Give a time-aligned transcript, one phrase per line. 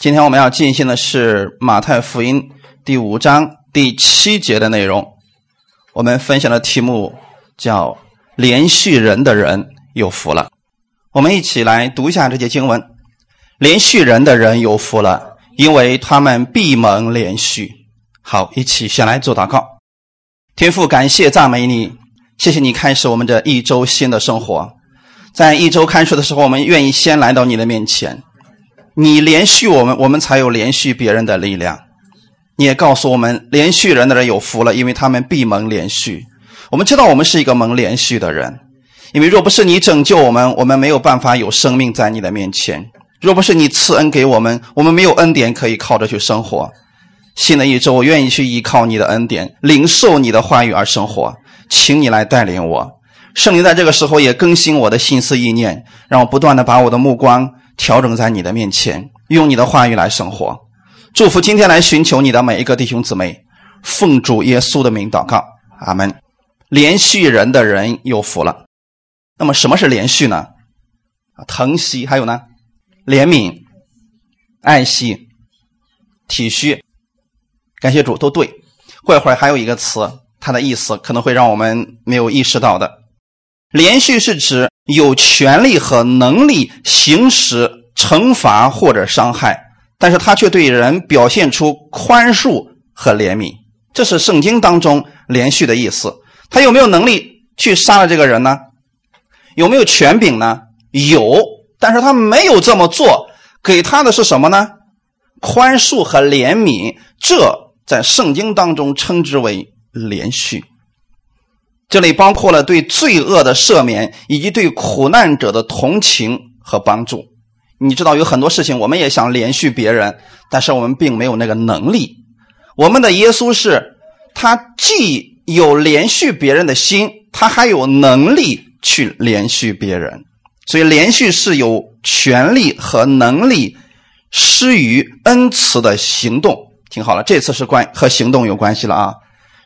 [0.00, 2.52] 今天我们要进行的是马太福音
[2.86, 5.06] 第五章第七节的内容。
[5.92, 7.14] 我们分享的题目
[7.58, 7.98] 叫
[8.34, 10.48] “连续人的人有福了”。
[11.12, 12.82] 我们一起来读一下这节经文
[13.60, 17.70] ：“连续人的人有福了，因为他们闭门连续。”
[18.24, 19.66] 好，一起先来做祷告。
[20.56, 21.92] 天父，感谢赞美你，
[22.38, 24.72] 谢谢你开始我们这一周新的生活。
[25.34, 28.22] 在一周开始的时候，我们愿意先来到你的面前。
[28.94, 31.78] 你连续我们，我们才有连续别人的力量。
[32.56, 36.24] 你也告诉我们，连续人的人有福了，因为他们闭门连续。
[36.70, 38.60] 我们知道我们是一个蒙连续的人，
[39.12, 42.82] 因为若不是你拯救我们，我们没有办法有生命在你的面前；
[43.20, 46.70] 若不是你赐恩给我们，我们没有恩典可以靠着去生活。
[47.34, 51.34] 新的一周，我愿意去依靠你的恩典，领受你的话语而生活。
[51.68, 52.90] 请你来带领我，
[53.34, 57.52] 圣灵在这个时候也更新我的心思意念，让我不断的把我的目光。
[57.80, 60.68] 调整在你的面前，用你的话语来生活。
[61.14, 63.46] 祝福今天来寻求你的每一个弟兄姊妹，
[63.82, 65.42] 奉主耶稣的名祷告，
[65.78, 66.14] 阿门。
[66.68, 68.66] 连续人的人有福了。
[69.38, 70.48] 那么什么是连续呢？
[71.48, 72.42] 疼惜，还有呢？
[73.06, 73.62] 怜悯、
[74.60, 75.28] 爱惜、
[76.28, 76.82] 体恤。
[77.80, 78.60] 感谢主，都对。
[79.04, 82.99] 过一会儿还有一个词，它的意思可能会让我们没有意识到的。
[83.70, 84.68] 连续是指。
[84.86, 89.60] 有权利和能力行使惩罚或者伤害，
[89.98, 93.52] 但是他却对人表现出宽恕和怜悯，
[93.94, 96.12] 这是圣经当中连续的意思。
[96.48, 98.58] 他有没有能力去杀了这个人呢？
[99.54, 100.62] 有没有权柄呢？
[100.90, 101.40] 有，
[101.78, 103.28] 但是他没有这么做，
[103.62, 104.70] 给他的是什么呢？
[105.40, 110.64] 宽恕和怜悯，这在圣经当中称之为连续。
[111.90, 117.26] 这里包括了对罪恶的赦免，以及对苦难者的同情和帮助。
[117.78, 120.18] 你知道，有很多事情我们也想连续别人，
[120.50, 122.18] 但是我们并没有那个能力。
[122.76, 123.96] 我们的耶稣是，
[124.34, 130.24] 他既有连续别人的心，他还有能力去连续别人。
[130.66, 133.76] 所以，连续是有权利和能力
[134.30, 136.56] 施于恩慈的行动。
[136.88, 139.14] 听好了，这次是关和行动有关系了啊。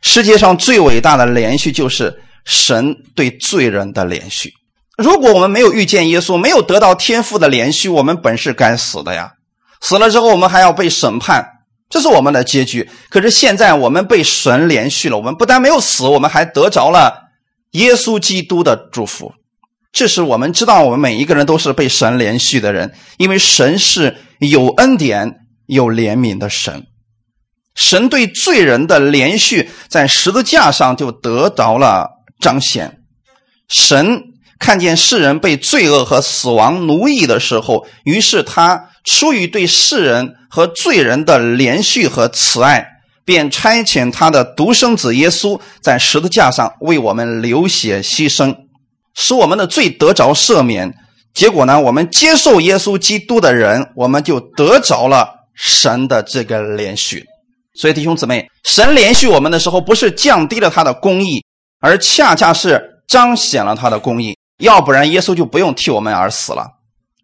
[0.04, 4.52] 世界上最伟大的连续，就是神对罪人的连续。
[4.98, 9.32] 如果我们没有遇见耶稣，没有得到天赋的连续，我们本是该死的呀！
[9.80, 11.44] 死了之后，我们还要被审判，
[11.88, 12.88] 这是我们的结局。
[13.08, 17.30] 可是现在我们被神连续了，我们不但没有死，我们还得着了
[17.70, 19.32] 耶稣基督的祝福。
[19.90, 25.34] 这是我们知道，我们每一个人都是被神连续的人，因为神是有恩典、
[25.66, 26.86] 有怜悯的神。
[27.74, 32.08] 神对罪人的连续，在十字架上就得到了
[32.40, 33.00] 彰显。
[33.68, 34.22] 神
[34.58, 42.86] 看见世人被罪恶和死亡奴役的时候，于是他出于对世人和罪人的连续和慈爱，
[43.24, 48.54] 便差遣他的独生子耶稣在十字架上为我们流血牺牲，
[49.14, 50.94] 使我们的罪得着赦免。
[51.34, 57.26] 结果呢，我们接受耶稣基督的人，我们就得着了神的这个连续。
[57.74, 61.44] 所以，弟兄姊妹，神连续我们的时候，不是降低了他的公义，
[61.80, 64.36] 而恰恰是彰显了他的公义。
[64.58, 66.68] 要不然，耶稣就不用替我们而死了。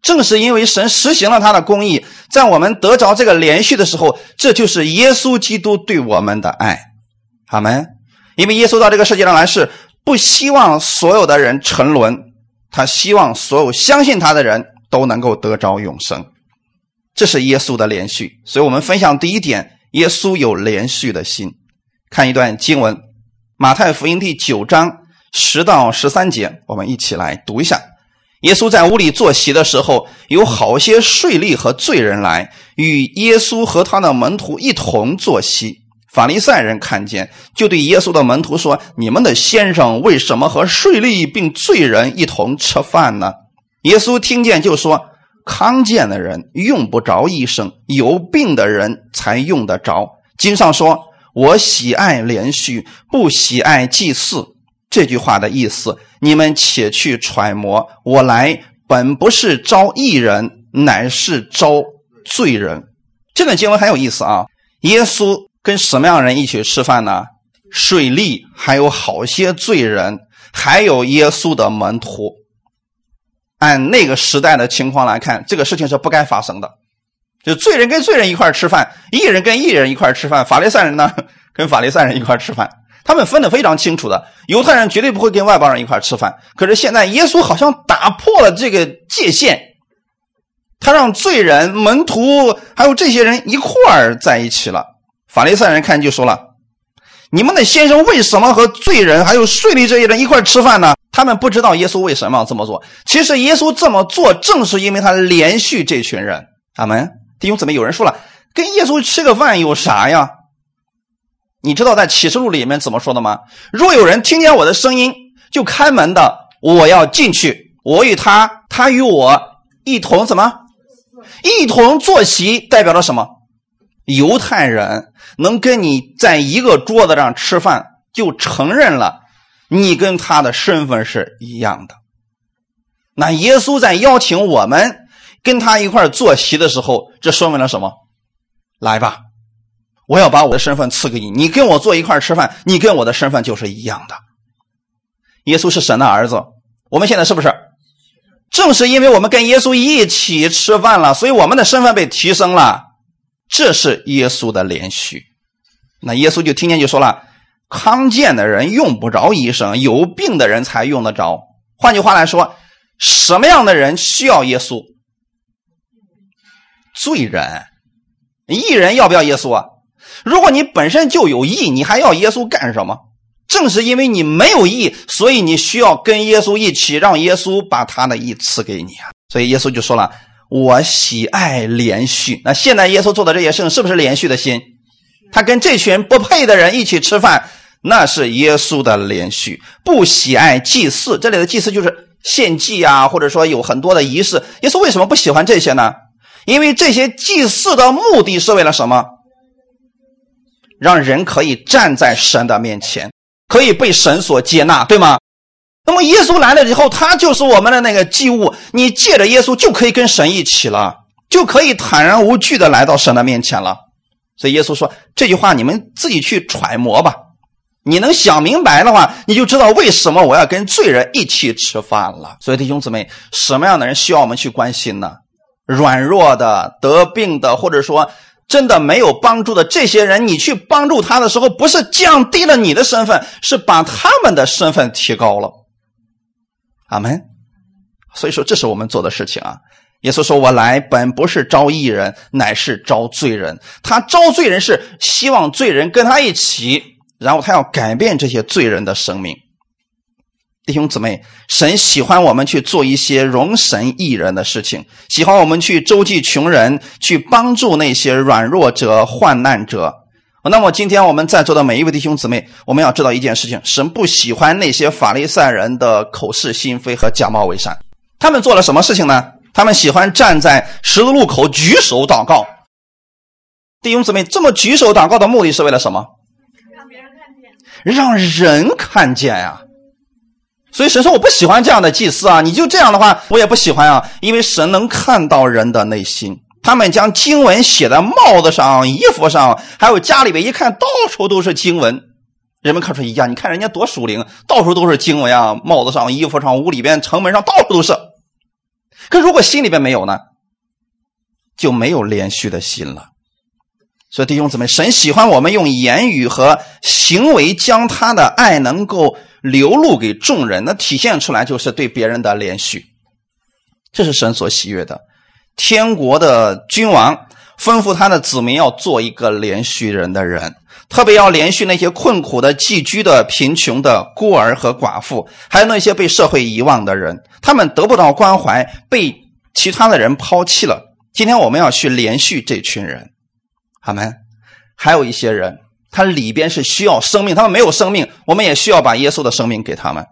[0.01, 6.79] 正是因为神实行了他的公义，在我们得着这个连续的时候，这就是耶稣基督对我们的爱。
[7.47, 7.87] 阿门。
[8.35, 9.69] 因为耶稣到这个世界上来，是
[10.03, 12.17] 不希望所有的人沉沦，
[12.69, 16.25] 他希望所有相信他的人都能够得着永生。
[17.15, 18.33] 这是耶稣的连续。
[18.43, 19.77] 所以我们分享第一点。
[19.91, 21.53] 耶稣有连续的心，
[22.09, 22.95] 看一段经文，
[23.57, 24.99] 《马太福音》第九章
[25.33, 27.81] 十到十三节，我们一起来读一下。
[28.43, 35.81] 耶稣在屋里坐席的时候，有好些税吏和罪人来与耶稣和他的门徒一同坐席。
[36.09, 43.33] 法利赛人看见，就对耶稣的门徒说：“你们的先生为什么和税吏并罪人一同吃饭呢？”
[43.83, 45.07] 耶稣听见就说。
[45.45, 50.09] 康健的人用不着医生，有病的人才用得着。
[50.37, 54.45] 经上说：“我喜爱连续，不喜爱祭祀。”
[54.89, 57.87] 这句话的意思，你们且去揣摩。
[58.03, 61.83] 我来本不是招义人，乃是招
[62.25, 62.83] 罪人。
[63.33, 64.45] 这段经文很有意思啊！
[64.81, 67.23] 耶稣跟什么样人一起吃饭呢？
[67.69, 70.19] 税吏，还有好些罪人，
[70.51, 72.40] 还有耶稣的门徒。
[73.61, 76.71] 按那个时代的情况来看，这个事情是不该发生的。
[77.43, 81.13] 就罪人跟罪人一块吃饭，义人跟义人一块吃饭，法利赛人呢
[81.53, 82.67] 跟法利赛人一块吃饭，
[83.03, 84.27] 他们分得非常清楚的。
[84.47, 86.35] 犹太人绝对不会跟外邦人一块吃饭。
[86.55, 89.59] 可是现在耶稣好像打破了这个界限，
[90.79, 94.85] 他让罪人、门徒还有这些人一块儿在一起了。
[95.27, 96.39] 法利赛人看就说了
[97.31, 102.83] ：“你们的先生为什么和罪人还有税吏这些人一块吃饭呢？”他们不知道耶稣为什么要这么做。
[103.05, 106.47] 其实耶稣这么做，正是因为他连续这群人。
[106.75, 107.11] 阿门。
[107.39, 108.17] 弟兄姊妹，有人说了，
[108.53, 110.29] 跟耶稣吃个饭有啥呀？
[111.61, 113.39] 你知道在启示录里面怎么说的吗？
[113.71, 115.13] 若有人听见我的声音
[115.51, 119.41] 就开门的，我要进去，我与他，他与我
[119.83, 120.53] 一同怎么？
[121.43, 123.27] 一同坐席，代表了什么？
[124.05, 129.20] 犹太人能跟你在一个桌子上吃饭，就承认了。
[129.73, 131.95] 你跟他的身份是一样的。
[133.15, 135.07] 那耶稣在邀请我们
[135.41, 137.93] 跟他一块坐席的时候，这说明了什么？
[138.79, 139.21] 来吧，
[140.07, 144.15] 我要把我的身份赐给你，你跟我坐一块吃饭，你跟我的身份就是一样的。
[145.45, 146.43] 耶稣是神的儿子，
[146.89, 147.53] 我们现在是不是？
[148.49, 152.87] 正是因为我们跟耶稣一起吃饭了，所以我们的身份被提升了。
[153.47, 155.23] 这是耶稣的连续。
[156.01, 157.23] 那耶稣就听见就说了。
[157.71, 161.39] 康健的人用不着医生，有病的人才用得着。
[161.77, 162.53] 换句话来说，
[162.99, 164.83] 什么样的人需要耶稣？
[166.93, 167.63] 罪人，
[168.47, 169.65] 义人要不要耶稣啊？
[170.25, 172.97] 如果你本身就有义，你还要耶稣干什么？
[173.47, 179.11] 正是因为你没有义，所以你需要跟耶稣一起，让耶稣把他的义赐给你啊。
[179.29, 180.11] 所以耶稣就说了
[180.51, 184.61] ：“我喜爱连续。”那现在耶稣做的这些事，是不是连续的心？
[185.31, 187.49] 他跟这群不配的人一起吃饭。
[187.83, 191.17] 那是耶稣的连续，不喜爱祭祀。
[191.17, 194.43] 这里的祭祀就是献祭啊，或者说有很多的仪式。
[194.61, 195.93] 耶稣为什么不喜欢这些呢？
[196.45, 199.05] 因为这些祭祀的目的是为了什么？
[200.79, 203.11] 让人可以站在神的面前，
[203.47, 205.17] 可以被神所接纳，对吗？
[205.85, 208.53] 那么耶稣来了以后，他就是我们的那个祭物。
[208.71, 210.95] 你借着耶稣就可以跟神一起了，
[211.29, 213.77] 就可以坦然无惧的来到神的面前了。
[214.37, 217.15] 所以耶稣说这句话，你们自己去揣摩吧。
[217.83, 222.37] 你能想明白的话，你就知道为什么我要跟罪人一起吃饭了。
[222.39, 225.17] 所以弟兄姊妹，什么样的人需要我们去关心呢？
[225.65, 228.11] 软弱的、得病的，或者说
[228.47, 235.51] 真的没有帮助的这些人，你去帮助他的时候，不是降低了你的身份，是把他们的身份提高了。
[236.89, 237.21] 阿门。
[238.13, 239.57] 所以说，这是我们做的事情啊。
[240.01, 243.59] 耶稣说：“我来本不是招义人，乃是招罪人。
[243.81, 246.83] 他招罪人是希望罪人跟他一起。”
[247.21, 249.37] 然后他要改变这些罪人的生命，
[250.65, 259.93] 弟兄姊妹，神喜欢我们去做一些容神益人的事情，喜欢我们去周济穷人，去帮助那些软弱者、患难者。
[260.49, 267.77] 那么今天我们在座的每一位弟兄姊妹，我们要知道一件事情：神不喜欢那些法利赛人的口是心非和假冒伪善。
[268.17, 269.33] 他们做了什么事情呢？
[269.53, 272.47] 他们喜欢站在十字路口举手祷告。
[273.83, 276.10] 弟兄姊妹，这么举手祷告的目的是为了什么？
[277.83, 279.61] 让人看见呀，
[280.71, 282.41] 所以神说我不喜欢这样的祭司啊！
[282.41, 284.09] 你就这样的话，我也不喜欢啊！
[284.21, 286.37] 因为神能看到人的内心。
[286.63, 292.03] 他们将经文写在帽子上、衣服上，还有家里边一看到处都是经文，
[292.61, 293.31] 人们看出一样。
[293.31, 295.55] 你看人家多属灵，到处都是经文啊！
[295.65, 297.93] 帽子上、衣服上、屋里边、城门上，到处都是。
[299.09, 300.19] 可如果心里边没有呢，
[301.57, 303.10] 就没有连续的心了。
[304.11, 312.85] 所以弟兄姊妹，神喜欢我们用言语和行为将他的爱能够流露给众人，那体现出来就是对别人的连续，
[313.93, 314.99] 这是神所喜悦的。
[315.55, 317.27] 天国的君王
[317.57, 320.55] 吩咐他的子民要做一个连续人的人，
[320.89, 329.15] 特别要连续那些困苦的、寄居的、贫穷的孤儿和寡妇，还有那些被社会遗忘的人，他们得不到关怀，被
[329.53, 330.93] 其他的人抛弃了。
[331.13, 333.10] 今天我们要去连续这群人。
[333.81, 334.13] 他们
[334.77, 335.59] 还有一些人，
[335.89, 340.05] 他里边是需要生命，他们没有生命，我们也需要把耶稣的生命给他们。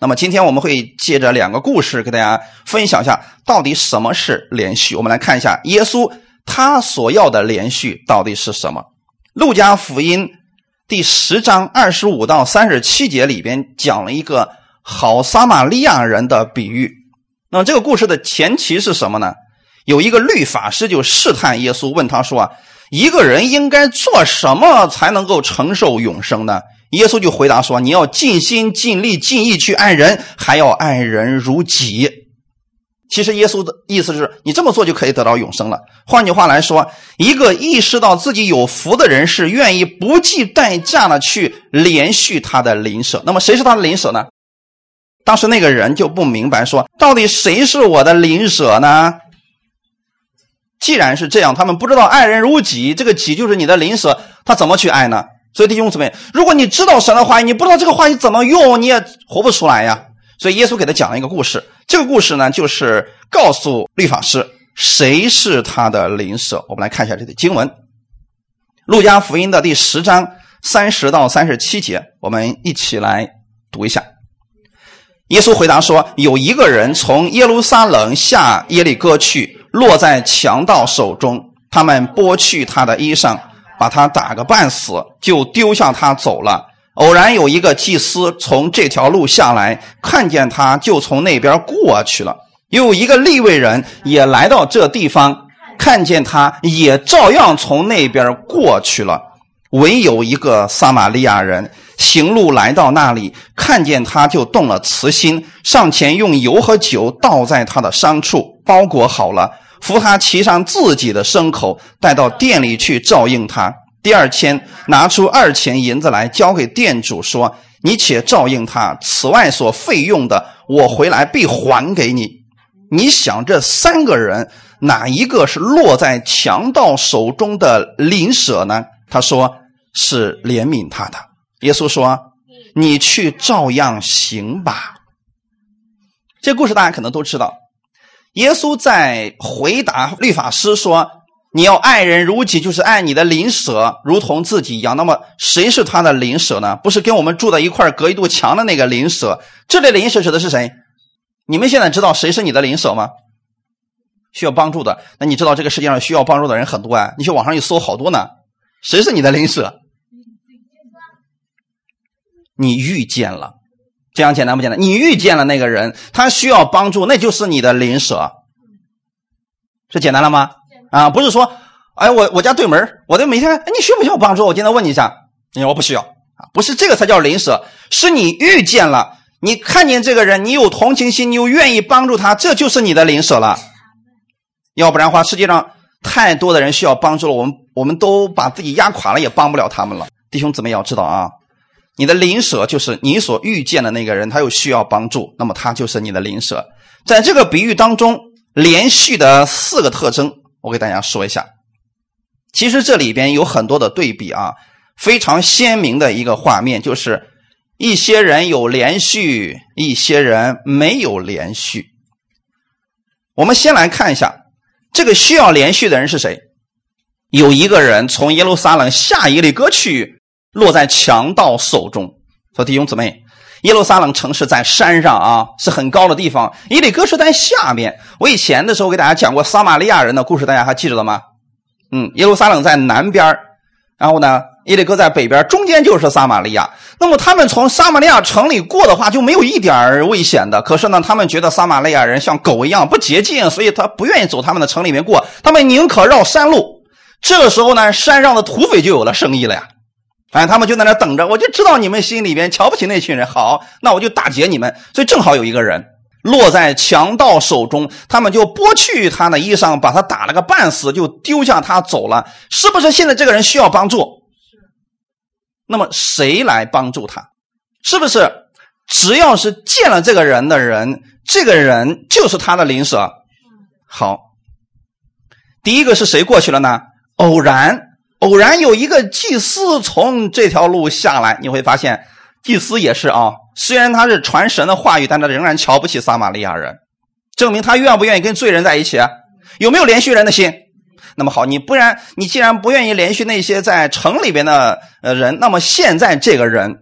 [0.00, 4.94] 那么今天我们会借着两个故事给大家分享一下，到底什么是连续。
[4.96, 6.12] 我们来看一下耶稣
[6.44, 8.84] 他所要的连续到底是什么。
[9.32, 10.28] 路加福音
[10.88, 14.50] 第十章二十五到三十七节里边讲了一个
[14.82, 16.92] 好撒玛利亚人的比喻。
[17.50, 19.34] 那么这个故事的前提是什么呢？
[19.84, 22.50] 有一个律法师就试探耶稣，问他说啊。
[22.92, 26.60] 一个人应该做什么才能够承受永生呢？
[26.90, 32.10] 耶稣就回答说：“你要尽心、尽力、尽意去爱人，还要爱人如己。”
[33.08, 35.78] 其实耶稣的意思是你这么做就可以得到永生了。
[36.06, 43.22] 换句话来说，一个意识到自己有福的人是愿意不计代价的去连续他的邻舍。
[43.24, 44.26] 那么谁是他的邻舍呢？
[45.24, 49.14] 当时那个人就不明白，说到底谁是我的邻舍呢？
[50.82, 55.24] 既然是这样，他们不知道爱人如己，这个己就是你的邻舍，他怎么去爱呢？
[55.54, 60.06] 所以弟兄姊妹，如果你知道神的话语，你不知道这个话语怎么用，你也活不出来呀。
[60.40, 66.64] 所以耶稣给他讲了一个故事，这个故事呢，就是告诉律法师谁是他的邻舍。
[66.68, 67.68] 我们来看一下这个经文，
[68.86, 73.30] 《路加福音》的第十章三十到三十七节，我们一起来
[73.70, 74.02] 读一下。
[75.28, 83.36] 耶稣回答说：“有一个人从耶路撒冷下耶利哥去，落在强盗手中，他们剥去他的衣裳。”
[83.78, 86.64] 把他打个半死，就丢下他走了。
[86.94, 92.36] 偶然有一个祭司从这条路下来，看见他，就从那边过去了。
[92.68, 99.20] 又有一个利未人也来到这地方，看见他，也照样从那边过去了。
[99.70, 109.50] 唯有一个撒玛利亚人行路来到那里，看见他，就动了慈心，上前用油和酒倒在他的伤处，包裹好了。
[109.82, 113.74] 扶他骑上自己的牲口，带到店里去照应他。
[114.02, 122.28] 第二天，拿出二钱银子来交给店主，说：“你且照应他，此外所费用的，我回来必还给你。”
[122.90, 128.84] 你想，这三个人哪一个是落在强盗手中的邻舍呢？
[129.10, 129.56] 他说
[129.94, 131.18] ：“是怜悯他的。”
[131.62, 132.18] 耶稣说
[132.76, 134.94] ：“你去照样行吧。”
[136.40, 137.61] 这故事大家可能都知道。
[138.32, 141.10] 耶稣在回答律法师说
[141.52, 146.76] ：“你要爱人如己，就是爱你的邻舍如同自己一样。”那么谁是他的邻舍呢？
[146.76, 149.42] 不是跟我们住在一块隔一堵墙的那个邻舍。
[149.68, 150.72] 这里邻舍指的是谁？
[151.46, 153.10] 你们现在知道谁是你的邻舍吗？
[154.32, 157.12] 需要帮助的，那你知道这个世界上需要帮助的人很多啊！
[157.18, 158.28] 你去网上一搜，好多呢。
[158.80, 159.80] 谁是你的邻舍？
[162.56, 163.56] 你遇见了。
[164.14, 164.80] 这样简单不简单？
[164.80, 168.32] 你遇见了那个人，他需要帮助，那就是你的邻舍，
[169.88, 170.50] 这简单了吗？
[170.90, 171.50] 啊，不是说，
[171.94, 174.44] 哎，我我家对门，我的每天，哎，你需不需要帮助？
[174.44, 175.14] 我今天问你一下，
[175.54, 183.58] 你说我不需要啊，不是这个才叫邻舍，是你遇见了，你看见这个人，你有同情心，你又愿意帮助他，这就是你的邻舍了。
[184.74, 185.70] 要不然的话，世界上
[186.02, 190.08] 太多的人需要帮助了，我们我们都把自己压垮了，也帮不了他们了。
[190.30, 191.30] 弟兄姊妹要知道啊。
[191.96, 196.66] 你的邻舍就是你所遇见的那个人，他有需要帮助，那么他就是你的邻舍。
[197.04, 198.18] 在这个比喻当中，
[198.54, 200.32] 连续的四个特征，
[200.62, 201.46] 我给大家说一下。
[202.50, 204.54] 其实这里边有很多的对比啊，
[204.96, 207.28] 非常鲜明的一个画面，就是
[207.76, 211.88] 一些人有连续，一些人没有连续。
[213.34, 214.34] 我们先来看一下，
[214.94, 216.40] 这个需要连续的人是谁？
[217.28, 220.21] 有一个人从耶路撒冷下耶利哥去。
[220.52, 222.14] 落在强盗手中，
[222.54, 223.22] 说弟兄姊妹，
[223.62, 226.52] 耶路撒冷城市在山上啊，是很高的地方。
[226.68, 227.98] 耶利哥是在下面。
[228.20, 231.22] 我以前的时候给大家讲过撒玛利亚人的故事，大家还记得吗？
[231.90, 233.34] 嗯，耶路撒冷在南边，
[233.96, 236.68] 然后呢，耶利哥在北边，中间就是撒玛利亚。
[237.00, 240.60] 那么他们从撒玛利亚城里过的话，就没有一点危险的。
[240.60, 246.82] 可是呢，他们觉得撒玛利亚人像狗一样不洁净，所以他不愿意走他们的城里面过，他们宁可绕山路。
[247.22, 249.68] 这个时候呢，山上的土匪就有了生意了呀。
[250.32, 253.26] 反正他们就在那等着，我就知道你们心里边瞧不起那群人。
[253.26, 254.74] 好，那我就打劫你们。
[254.94, 255.84] 所以正好有一个人
[256.22, 262.26] 落在强盗手中，他们就剥去他的衣裳，把他打了个半死，就丢下他走了。
[262.48, 263.98] 是不是现在这个人需要帮助？
[264.50, 264.56] 是。
[265.66, 267.28] 那么谁来帮助他？
[267.82, 268.46] 是不是
[268.86, 273.12] 只要是见了这个人的人，这个人就是他的邻舍？
[273.86, 274.18] 好，
[275.62, 276.80] 第一个是谁过去了呢？
[277.16, 277.90] 偶然。
[278.22, 282.06] 偶然有一个祭司从这条路下来，你会发现，
[282.44, 283.32] 祭司也是啊。
[283.56, 286.76] 虽然他是传神的话语，但他仍然瞧不起撒玛利亚人，
[287.34, 289.00] 证明他愿不愿意跟罪人在一起？
[289.58, 290.52] 有没有连续人的心？
[291.16, 296.76] 那么好，你不然，你既然不愿意连续那些在城里边的呃人，那么现在这个人，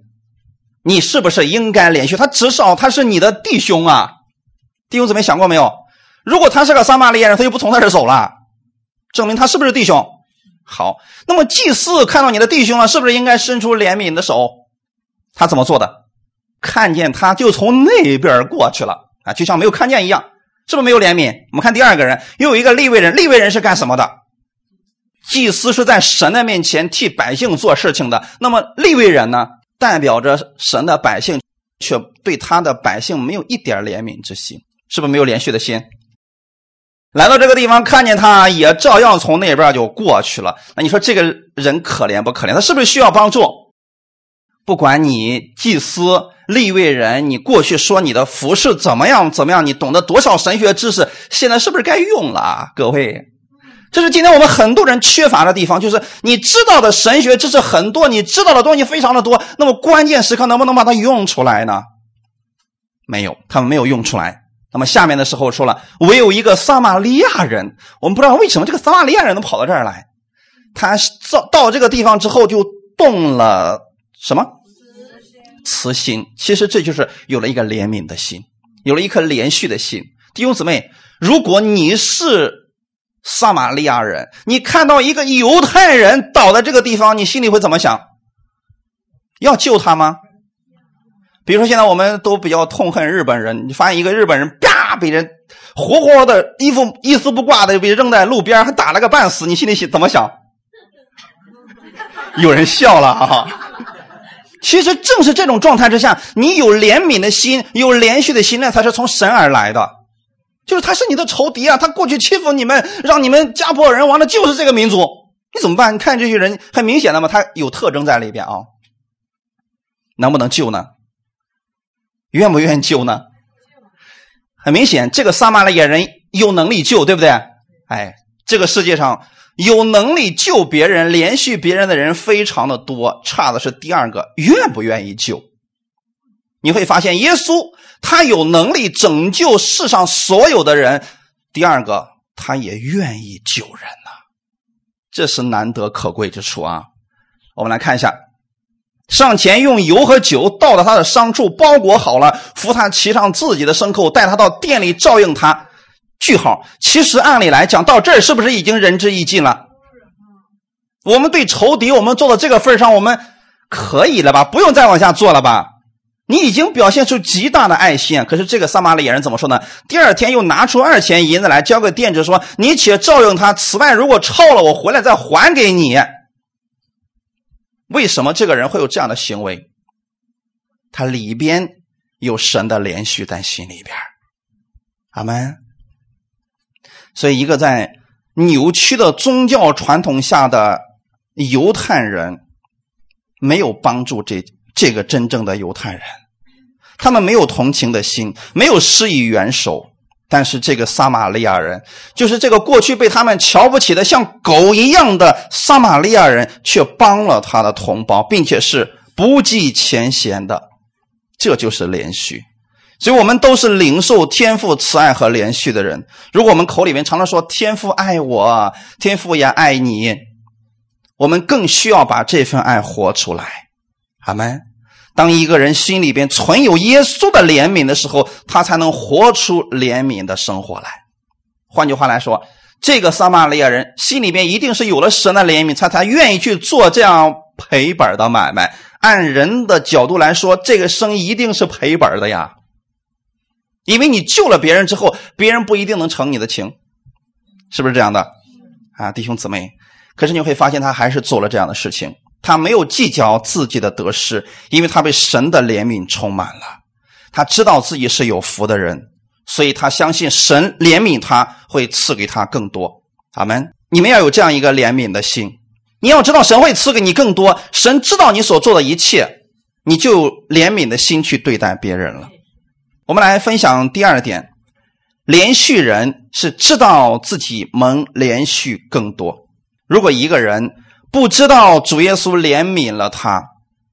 [0.85, 2.19] 你是不是应该连续？
[2.19, 4.11] 他至少他是你的弟兄啊。
[4.91, 5.73] 弟兄姊妹想过没有？
[6.23, 8.31] 如果他是个撒玛利亚人，他就不从他这走了，
[9.15, 10.07] 证明他是不是弟兄？
[10.73, 14.69] 好，那么祭司看到你的弟兄了，是不是应该伸出怜悯的手？
[15.35, 16.05] 他怎么做的？
[16.61, 20.23] 看见他就从那边过去了啊，就像没有看见一样，
[20.69, 21.47] 是不是没有怜悯？
[21.51, 24.09] 我们看第二个人，又有一个立位人，立位人是干什么的？
[25.29, 31.41] 祭司是在神的面前替百姓做事情的，那么立位人呢，代表着神的百姓，
[31.81, 35.83] 却对他的百姓没有一点怜悯之心，是不是没有连续的心？
[37.13, 40.55] 来到这个地方，看见他也照样从那边就过去了。
[40.77, 42.55] 那你说这个人可怜不可怜？
[42.55, 43.45] 他是不是需要帮助？
[44.65, 52.69] 不管你祭司、立位人，你过去说你的服饰怎么样怎么样，你懂得多少神学知识，现在是不是该用了？
[52.77, 53.25] 各位，
[53.91, 61.83] 这是今天我们很多人缺乏的地方，就是你知道的神学知识很多，你知道的东西非常的多，那么关键时刻能不能把它用出来呢？
[63.09, 64.43] 没有，他们没有用出来。
[64.73, 70.07] 那么下面的时候说了，唯有一个撒玛利亚人，我们不知道为什么这个撒玛利亚人能跑到这儿来，
[70.75, 70.97] 他
[71.31, 72.65] 到到这个地方之后就
[72.97, 73.81] 动了
[74.21, 74.47] 什么
[75.65, 76.25] 慈心？
[76.39, 78.43] 其实这就是有了一个怜悯的心，
[78.85, 80.05] 有了一颗连续的心。
[80.35, 82.53] 弟兄姊妹，如果你是
[83.25, 88.01] 撒玛利亚人，你看到一个犹太人倒在这个地方，你心里会怎么想？
[89.41, 90.19] 要救他吗？
[91.45, 93.69] 比如说，现在我们都比较痛恨日本人。
[93.69, 95.29] 你发现一个日本人啪被人
[95.75, 100.31] 活活的衣服一丝不挂的被扔在路边，还打了个半死，你心里怎么想？
[102.39, 103.49] 有人笑了哈啊！
[104.63, 109.91] 其实正是这种状态之下，你有怜悯的心，有连续的心，那才是从神而来的。
[110.67, 111.77] 就是他是你的仇敌啊！
[111.77, 115.05] 他过去欺负你们，让你们家破人亡的，就是这个民族。
[115.53, 115.95] 你怎么办？
[115.95, 118.53] 你看这些人，很明显的嘛，他有特征在里边啊。
[120.17, 120.85] 能不能救呢？
[122.31, 123.23] 愿不愿意救呢？
[124.57, 127.31] 很明显，这个撒玛利亚人有能力救，对不对？
[127.89, 135.43] 哎，这个世界上有能力救别人、连续别人的人非常的多，差的是第二个，愿不愿意救？
[136.61, 137.73] 你会发现，耶稣
[138.03, 141.03] 他有能力拯救世上所有的人，
[141.53, 144.11] 第二个，他也愿意救人呐，
[145.11, 146.85] 这是难得可贵之处啊。
[147.57, 148.15] 我们来看一下。
[149.11, 155.67] 上前用油和酒倒到他的伤处，包裹好了，扶他骑上自己的牲口，带他到店里照应他。
[156.21, 156.65] 句号。
[156.79, 159.67] 其实按理来讲，到这儿是不是已经仁至义尽了？
[161.05, 163.19] 我们对仇敌，我们做到这个份上，我们
[163.69, 164.45] 可以了吧？
[164.45, 165.67] 不用再往下做了吧？
[166.27, 168.25] 你已经表现出极大的爱心。
[168.27, 169.61] 可是这个撒玛利亚人怎么说呢？
[169.89, 175.99] 第二天又拿出二钱银子来交给店主，说：“你且照应他，此外如果超了，我回来再还给你。”
[177.91, 179.71] 为什么这个人会有这样的行为？
[180.93, 181.69] 他里边
[182.19, 183.97] 有神的连续在心里边，
[185.11, 185.59] 阿门。
[187.15, 187.99] 所以，一个在
[188.35, 190.81] 扭曲的宗教传统下的
[191.35, 192.39] 犹太人，
[193.41, 196.03] 没有帮助这这个真正的犹太人，
[196.97, 199.91] 他们没有同情的心，没有施以援手。
[200.31, 201.83] 但是这个撒玛利亚人，
[202.15, 210.69] 就是这个过去被他们瞧不起的像狗一样的撒玛利亚人，却帮了他的同胞，并且是不计前嫌的，
[211.37, 212.45] 这就是连续。
[213.01, 216.07] 所以，我们都是领受天赋慈爱和连续的人。
[216.33, 220.15] 如果我们口里面常常说天父爱我，天父也爱你，
[221.17, 223.45] 我们更需要把这份爱活出来。
[224.27, 224.70] 阿门。
[225.15, 230.89] 当一个人心里边存有耶稣的怜悯的时候，他才能活出怜悯的生活来。
[231.67, 232.47] 换句话来说，
[232.81, 238.75] 这个撒玛利亚人心里边一定是有了神的怜悯，他才愿意去做这样赔本的买卖。
[239.01, 242.55] 按人的角度来说，这个生意一定是赔本的呀，
[243.85, 246.73] 因为你救了别人之后，别人不一定能成你的情，
[247.71, 248.31] 是不是这样的？
[248.97, 249.71] 啊，弟兄姊妹，
[250.17, 252.15] 可是你会发现他还是做了这样的事情。
[252.43, 256.81] 他没有计较自己的得失，因为他被神的怜悯充满了。
[257.33, 259.09] 他知道自己是有福的人，
[259.47, 263.03] 所以他相信神怜悯他会赐给他更多。
[263.35, 263.73] 阿门！
[263.91, 265.59] 你们要有这样一个怜悯的心。
[266.01, 269.29] 你要知道神会赐给你更多，神知道你所做的一切，
[269.85, 272.31] 你就怜悯的心去对待别人了。
[273.07, 274.49] 我们来分享第二点：
[275.25, 279.47] 连续人是知道自己蒙连续更多。
[279.87, 280.71] 如果一个人，
[281.13, 283.43] 不知道主耶稣怜悯了他，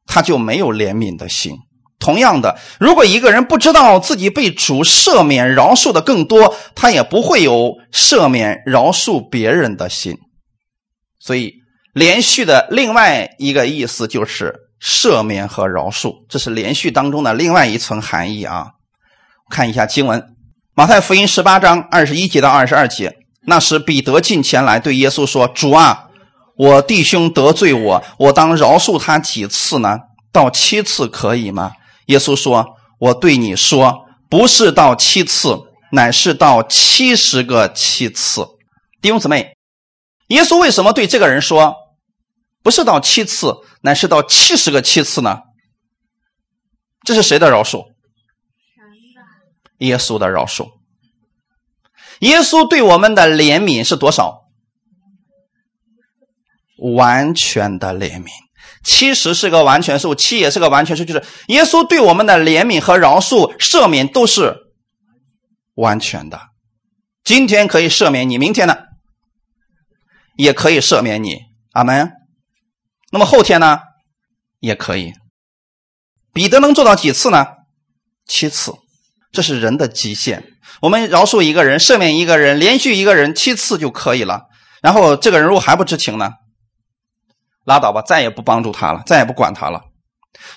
[0.06, 1.56] 他就没有怜悯的心。
[2.00, 10.16] 同样的，如果一个人不知道自己被主赦免饶恕的更多，他也不会有赦免饶恕别人的心。
[11.20, 11.56] 所以，
[11.94, 18.68] 连续的另外一个意思就是赦免和饶恕，这是连续当中的另外一层含义啊。
[19.50, 20.22] 看一下经文，
[20.76, 23.16] 《马太福音》十八章二十一节到二十二节。
[23.48, 26.04] 那时，彼得进前来对耶稣说：“主啊！”
[26.58, 30.00] 我弟兄得罪我，我当饶恕他几次呢？
[30.32, 31.72] 到七次可以吗？
[32.08, 32.66] 耶稣说
[33.00, 35.56] ：“我对你说，不是到七次，
[35.92, 38.46] 乃是到七十个七次。”
[39.02, 39.56] 弟兄姊妹，
[40.30, 41.76] 耶稣为什么对这个人说，
[42.64, 45.42] 不是到七次，乃是到七十个七次呢？
[47.06, 47.86] 这是谁的饶恕？
[49.78, 50.72] 耶稣的饶恕。
[52.22, 54.37] 耶稣对我们的怜悯是多少？
[56.78, 58.28] 完全的怜悯，
[58.84, 64.56] 七十是个完全数，七也是个完全数，就是耶稣对我们的怜悯和饶恕、赦免都是
[65.76, 66.40] 完全的。
[67.24, 68.76] 今天可以赦免你，明天呢？
[70.38, 71.40] 也可以赦免你。
[71.72, 72.12] 阿门。
[73.12, 73.80] 那么后天呢，
[74.60, 75.14] 也可以。
[76.34, 77.46] 彼得能做到几次呢？
[78.28, 78.74] 七次，
[79.32, 80.44] 这是人的极限。
[80.82, 84.44] 我们饶恕一个人，赦免一个人，连续一个人七次就可以了。
[84.82, 86.32] 然后这个人如果还不知情呢，
[87.68, 89.82] 拉倒吧，再也不帮助他了，再也不管他了。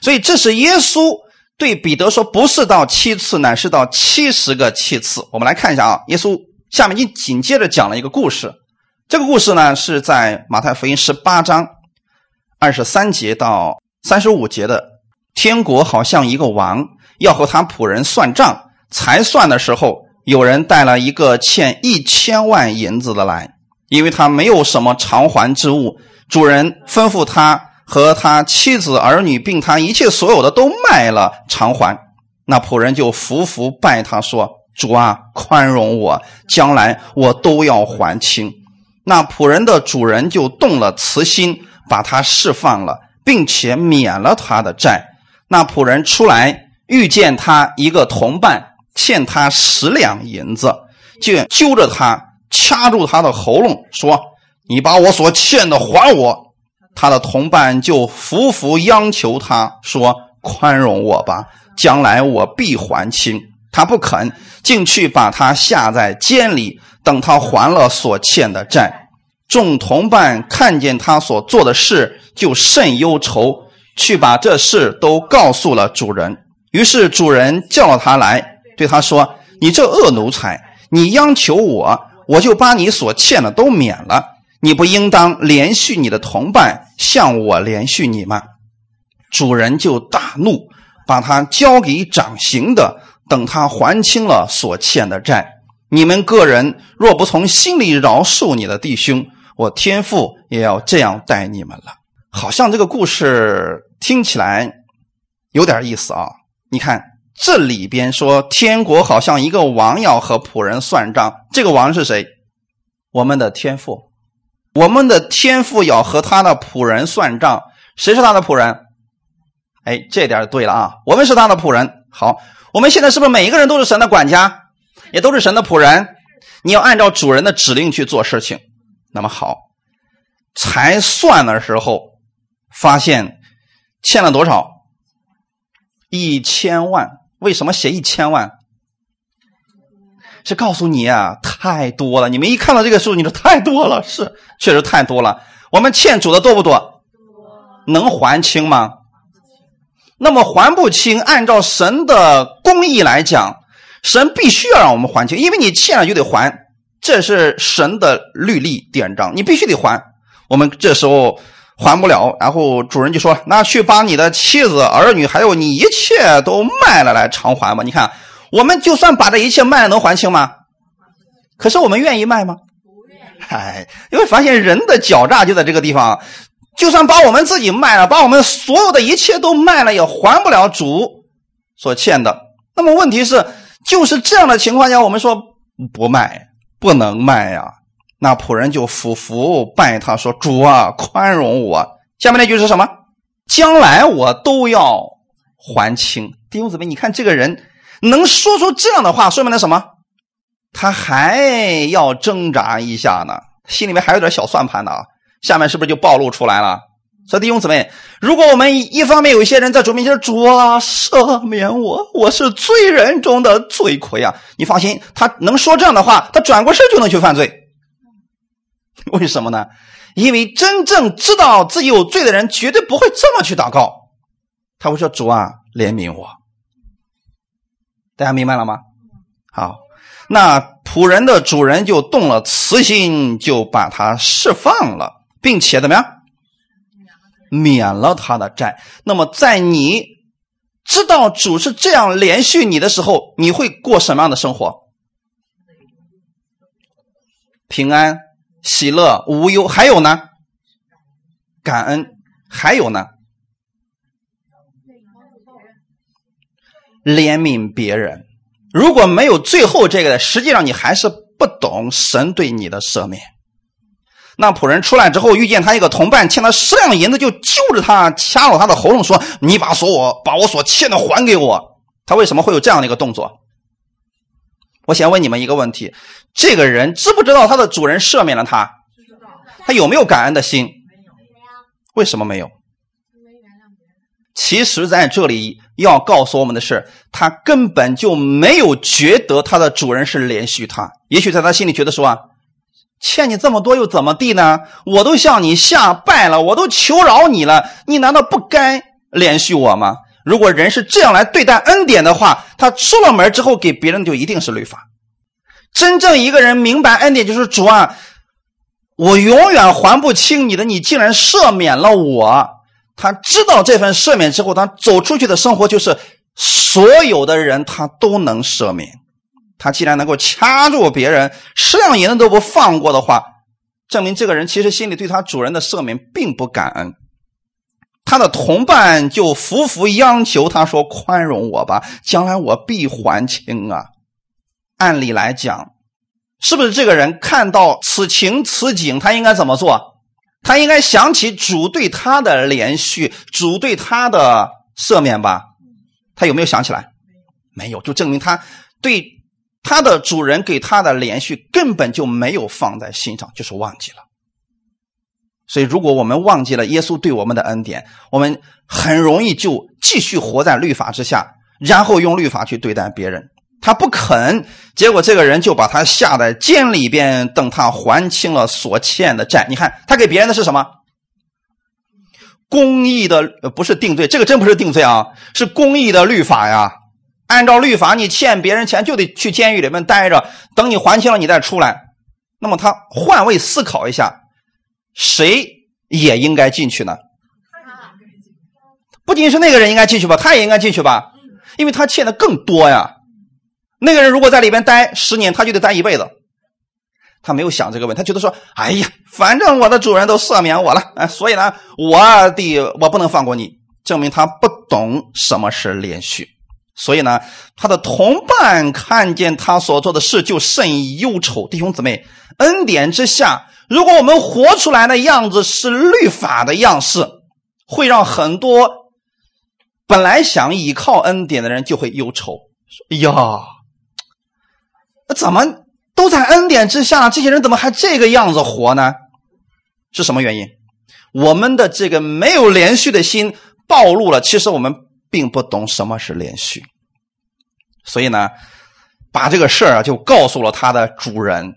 [0.00, 1.18] 所以这是耶稣
[1.58, 6.38] 对彼得说：“不是到七次，乃是到七十个七次。”我们来看一下啊，耶稣
[6.70, 8.54] 下面紧紧接着讲了一个故事。
[9.08, 11.66] 这个故事呢是在马太福音十八章
[12.60, 14.88] 二十三节到三十五节的。
[15.34, 16.86] 天国好像一个王
[17.18, 23.54] 要和他仆人算账，才算的时候，有人带了一个欠一千万银子的来，
[23.88, 25.98] 因为他没有什么偿还之物。
[26.30, 31.98] 主人吩咐他和他妻子儿女，并他一切所有的都卖了偿还。
[32.44, 38.52] 那仆人就伏服拜他说：“主啊，宽容我，将来我都要还清。”
[39.02, 45.04] 那仆人的主人就动了慈心，把他释放了，并且免了他的债。
[45.48, 50.72] 那仆人出来，遇见他一个同伴欠他十两银子，
[51.20, 54.20] 就揪着他，掐住他的喉咙，说
[54.70, 56.54] ：“你把我所欠的还我。”
[56.96, 61.44] 他的同伴就服服央求他说：“宽容我吧，
[61.76, 63.40] 将来我必还清。”
[63.72, 69.08] 他不肯，竟去把他下在监里，等他还了所欠的债。
[69.48, 73.64] 众同伴看见他所做的事，就甚忧愁。
[73.96, 76.38] 去把这事都告诉了主人。
[76.70, 80.58] 于是主人叫了他来，对他说：“你这恶奴才，
[80.90, 84.24] 你央求我，我就把你所欠的都免了。
[84.60, 88.42] 你不应当连续你的同伴，向我连续你吗？”
[89.30, 90.68] 主人就大怒，
[91.06, 95.54] 把他交给掌刑的，等他还清了所欠的债。
[95.88, 101.94] 你们个人若不从心里饶恕你的弟兄，我天父也要这样待你们了。
[102.30, 104.72] 好像这个故事听起来
[105.52, 106.28] 有点意思啊！
[106.70, 107.02] 你看
[107.34, 112.26] 这里边说，天国好像一个王要和仆人算账，这个王是谁？
[113.12, 114.09] 我们的天父，
[114.74, 117.62] 我们的天父要和他的仆人算账，
[117.96, 118.86] 谁是他的仆人？
[119.84, 120.94] 哎，这点对了啊！
[121.06, 122.04] 我们是他的仆人。
[122.10, 122.40] 好，
[122.72, 124.70] 我们现在是不是每一个人都是神的管家，
[125.12, 126.16] 也都是神的仆人？
[126.62, 128.60] 你要按照主人的指令去做事情。
[129.12, 129.56] 那么好，
[130.54, 132.10] 才算的时候。
[132.72, 133.40] 发现
[134.00, 134.70] 欠了多少？
[136.08, 137.18] 一千万。
[137.40, 138.59] 为什么写一千万？
[140.44, 142.28] 是告诉你啊，太多了。
[142.28, 145.42] 你们一看到这个数，你说太多了，是确实太多了。
[145.70, 147.02] 我们欠主的多不多？
[147.86, 148.90] 能还清吗？
[150.18, 153.56] 那么还不清，按照神的公义来讲，
[154.02, 156.66] 神必须要让我们还清，因为你欠了就得还，
[157.00, 160.02] 这是神的律例典章，你必须得还。
[160.48, 161.38] 我们这时候。
[161.82, 168.12] 还不了，然后主人就说：“那去把你的妻子、儿女，还有你一切都卖了来偿还吧。”你看，
[168.50, 170.52] 我们就算把这一切卖了，能还清吗？
[171.56, 172.56] 可是我们愿意卖吗？
[172.82, 173.18] 不愿。
[173.48, 176.20] 哎，你会发现人的狡诈就在这个地方。
[176.76, 181.24] 就算把我们自己卖了，把我们所有的一切都卖了，也还不了主
[181.76, 182.40] 所欠的。
[182.74, 183.44] 那么问题是，
[183.84, 185.36] 就是这样的情况下，我们说
[185.92, 187.74] 不卖，不能卖呀。
[188.18, 191.86] 那仆人就俯伏拜他说：“主啊，宽容我。”
[192.18, 192.88] 下面那句是什么？
[193.46, 195.02] 将来我都要
[195.58, 196.32] 还清。
[196.50, 197.64] 弟兄姊妹，你看这个人
[198.02, 199.84] 能说出这样的话，说明了什么？
[200.72, 203.34] 他还要挣扎一下呢，
[203.66, 204.92] 心里面还有点小算盘呢。
[205.42, 206.80] 下面是不是就暴露出来了？
[207.28, 217.68] 所以弟兄姊妹，如果我们一方面有一些人在主面前说主啊，赦免我，我是罪人中的罪魁啊，你放心，他能说这样的话，他转过身就能去犯罪。
[219.12, 219.66] 为什么呢？
[220.14, 224.10] 因为真正知道自己有罪的人，绝对不会这么去祷告。
[224.78, 226.28] 他会说：“主啊，怜悯我。”
[228.20, 228.80] 大家明白了吗？
[229.50, 229.78] 好，
[230.28, 236.04] 那仆人的主人就动了慈心，就把他释放了，并且怎么样？
[237.50, 238.78] 免了他的债。
[239.04, 240.04] 那么，在你
[240.84, 244.82] 知道主是这样连续你的时候，你会过什么样的生活？
[247.68, 248.18] 平安。
[248.62, 250.28] 喜乐无忧，还有呢？
[251.62, 252.18] 感恩，
[252.50, 253.06] 还有呢？
[257.04, 258.26] 怜悯别人。
[258.72, 263.22] 如果没有最后这个，实际上你还是不懂神对你的赦免。
[264.36, 273.40] 那仆人出来之后，遇见他一个同伴欠他十两银子，就揪着他掐了他的喉咙，说：“你把所我把我所欠的还给我。”他为什么会有这样的一个动作？
[274.86, 275.92] 我想问你们一个问题：
[276.32, 278.70] 这个人知不知道他的主人赦免了他？
[279.66, 280.68] 他有没有感恩的心？
[281.94, 282.50] 为什么没有？
[284.34, 290.92] 其实在这里要告诉我们的是，他根本就没有觉得他的主人是连续他。
[291.08, 292.18] 也许在他心里觉得说啊，
[293.00, 294.60] 欠你这么多又怎么地呢？
[294.86, 299.96] 我都向你下拜了，我都求饶你了，你难道不该连续我吗？
[300.24, 304.88] 如果人是这样来对待恩典的话，他出了门之后给别人就一定是律法。
[305.72, 307.96] 真正一个人明白恩典就是主啊，
[308.96, 312.59] 我永远还不清你的，你竟然赦免了我。
[313.00, 315.96] 他知道这份赦免之后，他走出去的生活就是
[316.36, 318.90] 所有的人他都能赦免。
[319.56, 323.24] 他既然能够掐住别人，十两银子都不放过的话，
[323.88, 326.92] 证明这个人其实心里对他主人的赦免并不感恩。
[328.04, 333.84] 他的同伴就苦苦央求他说：“宽容我吧，将来我必还清啊。”
[334.76, 335.72] 按理来讲，
[336.38, 339.89] 是不是这个人看到此情此景，他应该怎么做？
[340.42, 345.42] 他应该想起主对他的连续，主对他的赦免吧？
[346.14, 346.92] 他有没有想起来？
[347.54, 348.42] 没有，就证明他
[348.80, 349.04] 对
[349.62, 353.98] 他的主人给他的连续根本就没有放在心上，就是忘记了。
[355.46, 363.28] 所以，如果我们忘记了耶稣对我们的恩典，我们很容易就继续活在律法之下，然后用律法去对待别人。
[363.60, 369.46] 他不肯，结果这个人就把他下在监里边，等他还清了所欠的债。
[369.48, 370.66] 你看，他给别人的是什么？
[372.48, 373.22] 公义的，
[373.54, 376.72] 不是定罪，这个真不是定罪啊，是公义的律法呀。
[377.28, 381.82] 按照律法，你欠别人钱就得去监狱里面待着，等你还清了，你再出来。
[382.40, 384.22] 那么他换位思考一下，
[384.94, 385.46] 谁
[385.88, 386.96] 也应该进去呢？
[389.04, 391.12] 不仅是那个人应该进去吧，他也应该进去吧，
[391.56, 392.96] 因为他欠的更多呀。
[393.80, 396.08] 那个人如果在里边待十年，他就得待一辈子。
[397.22, 406.28] 他没有想这个问题，他觉得说：“哎呀，反正我的主人都赦免我了，哎，所以呢，我的我不能放过你。”证明他不懂什么是连续。
[406.74, 407.20] 所以呢，
[407.56, 411.48] 他的同伴看见他所做的事就甚忧愁。
[411.48, 412.06] 弟兄姊妹，
[412.38, 417.06] 恩典之下，如果我们活出来的样子是律法的样式，
[417.66, 418.70] 会让很多
[419.86, 422.38] 本来想依靠恩典的人就会忧愁。
[422.90, 423.40] 哎呀！
[425.14, 427.10] 怎么都在恩典之下？
[427.10, 428.94] 这些人怎么还这个样子活呢？
[429.92, 430.46] 是什么原因？
[431.12, 433.34] 我们的这个没有连续的心
[433.66, 434.20] 暴露了。
[434.20, 434.74] 其实我们
[435.10, 436.62] 并不懂什么是连续，
[437.84, 438.30] 所以呢，
[439.10, 441.54] 把这个事儿啊就告诉了他的主人。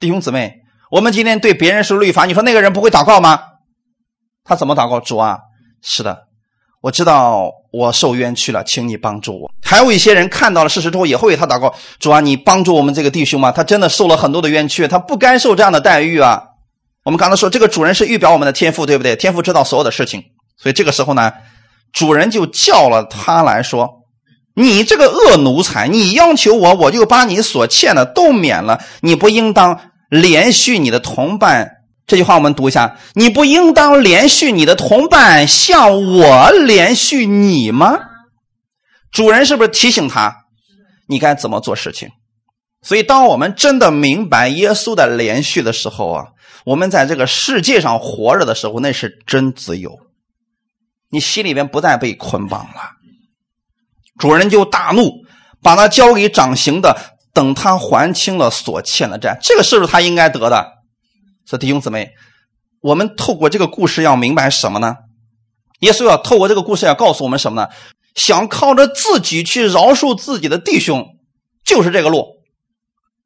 [0.00, 0.54] 弟兄姊妹，
[0.90, 3.40] 我们今天对别人是律法，你说那个人不会祷告吗？
[4.42, 4.98] 他怎么祷告？
[4.98, 5.38] 主啊，
[5.80, 6.24] 是的。
[6.80, 9.50] 我知道我受冤屈了，请你帮助我。
[9.62, 11.74] 还有一些人看到了事实之后，也会为他祷告。
[11.98, 13.50] 主啊，你帮助我们这个弟兄吗？
[13.50, 16.42] 他真的受了很多的冤屈，他不该受这样的待遇啊！
[17.04, 19.16] 我们刚才说，这个主人是预表我们的天赋，对不对？
[19.16, 20.22] 天赋知道所有的事情，
[20.56, 21.32] 所以这个时候呢，
[21.92, 24.02] 主人就叫了他来说
[24.54, 28.80] ：“你这个恶奴才，你要求我，我就把你所欠的都免了。
[29.00, 29.80] 你不应当
[30.10, 37.98] 连续你的同伴。”这句话我们读一下：你不应当连续你的同伴，像我连续你吗？
[39.10, 40.44] 主人是不是提醒他，
[41.06, 42.08] 你该怎么做事情？
[42.82, 46.24] 所以，当我们真的明白耶稣的连续的时候啊，
[46.64, 50.00] 我们在这个世界上活着的时候，那是真自由。
[51.08, 52.90] 你心里边不再被捆绑了。
[54.18, 55.12] 主人就大怒，
[55.62, 56.98] 把他交给掌刑的，
[57.32, 59.38] 等他还清了所欠的债。
[59.40, 60.81] 这个是不是他应该得的？
[61.52, 62.14] 所以弟兄姊妹，
[62.80, 64.96] 我们透过这个故事要明白什么呢？
[65.80, 67.68] 耶稣要透过这个故事要告诉我们什么呢？
[68.14, 71.18] 想靠着自己去饶恕自己的弟兄，
[71.62, 72.24] 就是这个路。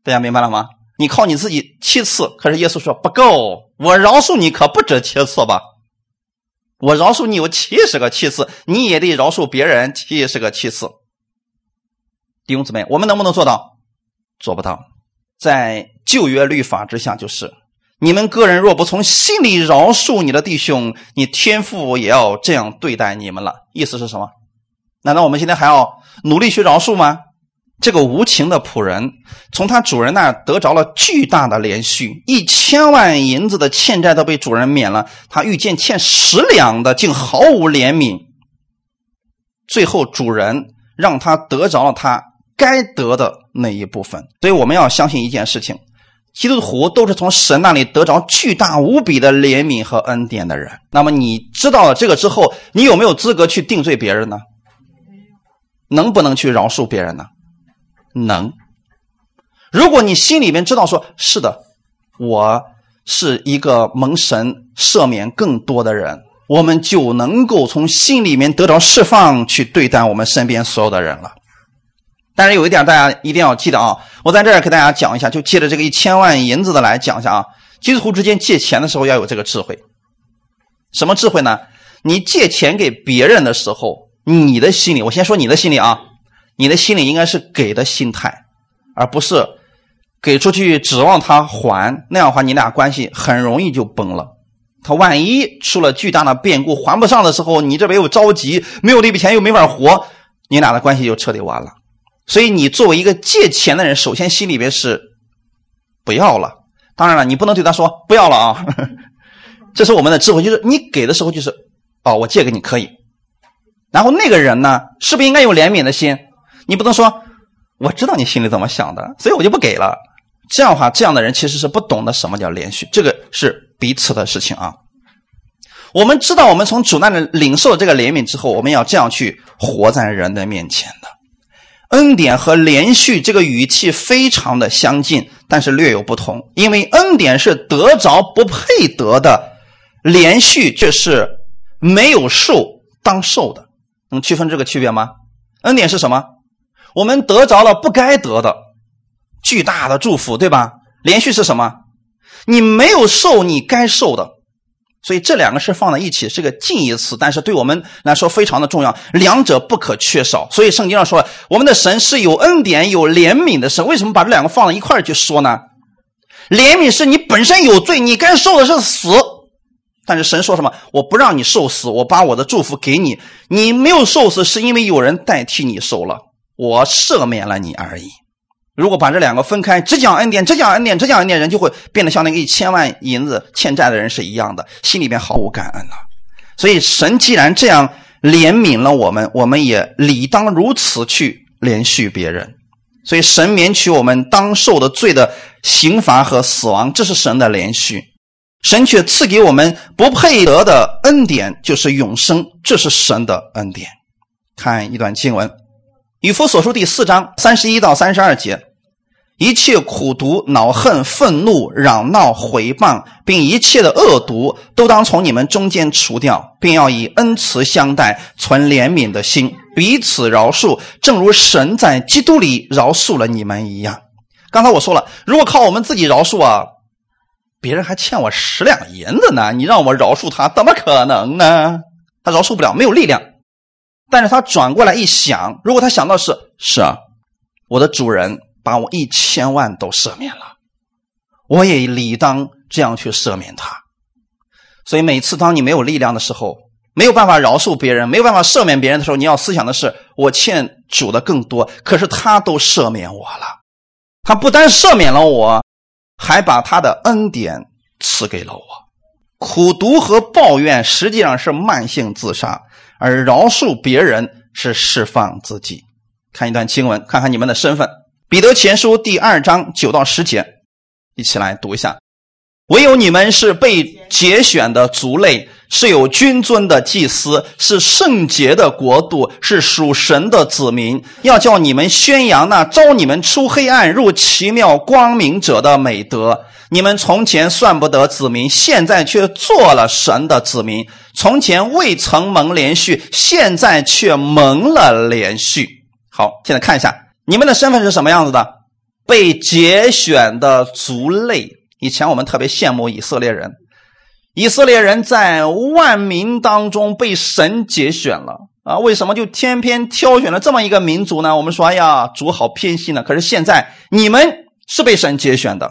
[0.03, 0.71] 大家明白了吗？
[0.99, 5.61] 你靠你自己七次，可是耶稣说不够，我饶恕你可不止七次吧？
[6.79, 10.89] 我饶恕你有七十个七次，你也得饶恕别人七十个七次。
[12.45, 13.79] 弟兄姊妹，我们能不能做到？
[14.41, 14.81] 做不到。
[15.39, 17.55] 在旧约律法之下，就是。
[17.99, 23.55] 你们个人若不从心里饶恕你的弟兄，你天父也要这样对待你们了。
[23.73, 24.29] 意思是什么？
[25.03, 25.89] 难道我们今天还要
[26.25, 27.21] 努力去饶恕吗？
[27.81, 29.13] 这个无情的仆人
[29.53, 35.07] 从他主人那儿得着了巨大的连续，一千万银子的欠债都被主人免了。
[35.29, 38.19] 他遇见欠十两的，竟毫无怜悯。
[39.69, 42.23] 最后主人让他得着了他
[42.57, 44.27] 该得的那一部分。
[44.41, 45.79] 所以我们要相信一件事情。
[46.37, 50.70] 基督徒都是从神那里得着巨大无比的怜悯和恩典的人。
[50.90, 54.37] 那么你知道了这个之后，你有没有资格去定罪别人呢？
[55.88, 57.25] 能不能去饶恕别人呢？
[58.12, 58.53] 能。
[59.72, 61.62] 如果你心里面知道说是的，
[62.18, 62.62] 我
[63.07, 71.33] 是一个蒙神赦免更多的人，我们就能够从心里面得着释放，去对待我们身边所有的人了。
[72.37, 73.96] 但是有一点，大家一定要记得啊！
[74.22, 77.44] 我在这儿给大家讲一下，就借着这个一千万银子的来讲一下啊。
[77.81, 79.79] 基督徒之间借钱的时候要有这个智慧，
[80.92, 81.59] 什么智慧呢？
[82.03, 85.99] 你借钱给别人的时候，你的心里，我先说你的心里啊，
[86.57, 88.44] 你的心里应该是给的心态，
[88.94, 89.46] 而不是
[90.20, 92.07] 给出去指望他还。
[92.11, 94.37] 那样的话，你俩关系很容易就崩了。
[94.85, 100.07] 他万一出了巨大的变故还不上的时候，你这边又着急，没有那笔钱又没法活，
[100.49, 101.72] 你俩的关系就彻底完了。
[102.27, 105.01] 所以，你作为一个借钱的人，首先心里边是
[106.05, 106.65] 不要了。
[106.97, 108.67] 当然了，你不能对他说不要了啊。
[109.75, 111.55] 这是我们的智慧，就是你给的时候就是
[112.03, 112.91] 哦，我借给你可以。
[113.93, 116.19] 然后那个人呢，是不是应该有怜悯的心？
[116.67, 117.23] 你不能说
[117.79, 119.97] 我知道你心里怎么想的，所以我就不给了。
[120.49, 124.75] 这样的话，这样的人其实是不懂得什么叫连续，这个是彼此的事情啊。
[125.93, 131.09] 我们知道，我们从主那里领受这个怜悯之后，我们要这样去活在人的面前的。
[131.90, 136.51] 恩典和连续这个语气非常的相近，但是略有不同。
[136.55, 139.53] 因为恩典是得着不配得的，
[140.03, 141.29] 连续却是
[141.79, 143.68] 没有受当受的。
[144.11, 145.11] 能区分这个区别吗？
[145.62, 146.25] 恩典是什么？
[146.94, 148.57] 我们得着了不该得的
[149.42, 150.72] 巨大的祝福，对吧？
[151.03, 151.75] 连续是什么？
[152.46, 154.36] 你没有受你该受的。
[155.07, 160.49] 所以这两个是放在一起是个近义词，但是对我们来说非常的重要，两者不可缺少。
[160.51, 163.87] 所以圣经上说，我们的神是有恩典、有怜悯的神。
[163.87, 165.61] 为什么把这两个放在一块去说呢？
[166.51, 169.11] 怜悯是你本身有罪，你该受的是死，
[170.05, 170.73] 但是神说什么？
[170.92, 173.21] 我不让你受死，我把我的祝福给你。
[173.49, 176.19] 你没有受死，是因为有人代替你受了，
[176.57, 178.09] 我赦免了你而已。
[178.77, 185.93] 如果把这两个分开，只讲恩典，只讲恩典，只讲恩典，人就会变得像那个一千万银子欠债的人是一样的，心里边毫无感恩了。
[186.59, 187.91] 所以神既然这样
[188.23, 192.55] 怜悯了我们，我们也理当如此去怜恤别人。
[193.05, 198.01] 所以神免取我们当受的罪的刑罚和死亡，这是神的怜恤；
[198.62, 203.89] 神却赐给我们不配得的恩典，就是永生，这是神的恩典。
[204.55, 205.51] 看一段经文。
[206.21, 208.59] 以弗所书第四章三十一到三十二节，
[209.37, 224.01] 一切苦毒、恼恨、愤怒、嚷闹、毁谤，并一切的恶毒，都当从你们中间除掉，并要以恩慈相待，存怜悯的心，彼此饶恕，正如神在基督里饶恕了你们一样。
[224.51, 226.65] 刚才我说了，如果靠我们自己饶恕啊，
[227.61, 231.81] 别人还欠我十两银子呢，你让我饶恕他，怎么可能呢？
[232.25, 233.21] 他饶恕不了，没有力量。
[234.11, 236.97] 但是他转过来一想，如果他想到是是啊，
[237.69, 240.57] 我的主人把我一千万都赦免了，
[241.49, 243.77] 我也理当这样去赦免他。
[244.85, 246.57] 所以每次当你没有力量的时候，
[246.95, 253.61] 没有办法饶恕别人，没有办法赦免别人的时候，你要思想的是：我欠主的更多，可是他都赦免我了。
[254.23, 255.64] 他不单赦免了我，
[256.16, 257.66] 还把他的恩典
[257.99, 258.62] 赐给了我。
[259.38, 262.62] 苦读和抱怨实际上是慢性自杀。
[262.99, 265.85] 而饶恕别人是释放自己。
[266.33, 267.89] 看一段经文，看看你们的身份。
[268.29, 270.45] 彼得前书第二章九到十节，
[271.15, 271.97] 一起来读一下。
[272.69, 281.01] 唯有你们是被节选的族类，是有君尊的祭司，是圣洁的国度，是属神的子民。
[281.23, 286.45] 要叫你们宣扬那招你们出黑暗入奇妙光明者的美德。
[286.71, 290.87] 你们从前算不得子民，现在却做了神的子民。
[291.15, 295.69] 从前未曾蒙连续，现在却蒙了连续。
[296.11, 296.95] 好，现在看一下
[297.27, 298.47] 你们的身份是什么样子的？
[299.07, 301.49] 被节选的族类。
[301.79, 303.53] 以前我们特别羡慕以色列人，
[304.35, 308.79] 以色列人在万民当中被神节选了啊！
[308.79, 311.37] 为什么就偏偏挑选了这么一个民族呢？
[311.37, 313.03] 我们说，哎呀，主好偏心呢。
[313.03, 315.71] 可是现在你们是被神节选的，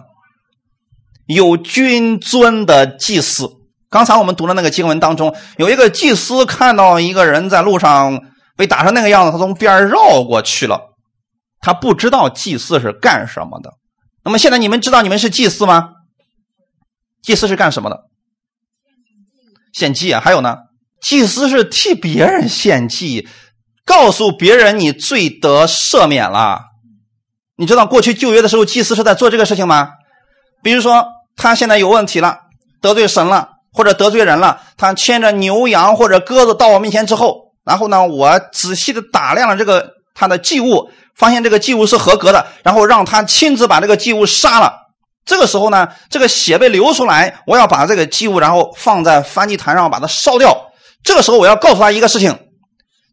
[1.25, 3.49] 有君尊的祭司。
[3.89, 8.21] 刚才我们读的那个经文当中，有一个祭司看到一个人在路上
[8.57, 10.95] 被打成那个样子，他从边绕过去了，
[11.61, 13.73] 他不知道祭司是干什么的。
[14.23, 15.91] 那么现在你们知道你们是祭司吗？
[17.21, 18.05] 祭司是干什么的？
[19.73, 20.21] 献祭啊！
[20.23, 20.57] 还有呢，
[21.01, 23.27] 祭司是替别人献祭，
[23.85, 26.61] 告诉别人你罪得赦免了。
[27.55, 29.91] 你知道过去旧约的时候，祭司是在做这个事情吗？
[30.63, 31.05] 比如说
[31.35, 32.39] 他现在有问题了，
[32.81, 40.91] 得罪神了，或者得罪人了，他牵着牛羊或者鸽子到我面前之后，然后呢，我仔细的打量了这个他的祭物。
[41.17, 44.73] 发现这个祭物是合格的，然后让他亲自把这个祭物杀了，
[45.23, 50.73] 这个时候呢，这个血被流出来，我要把这个祭物，然后放在燔祭坛上把它烧掉。
[51.05, 52.37] 这个时候我要告诉他一个事情：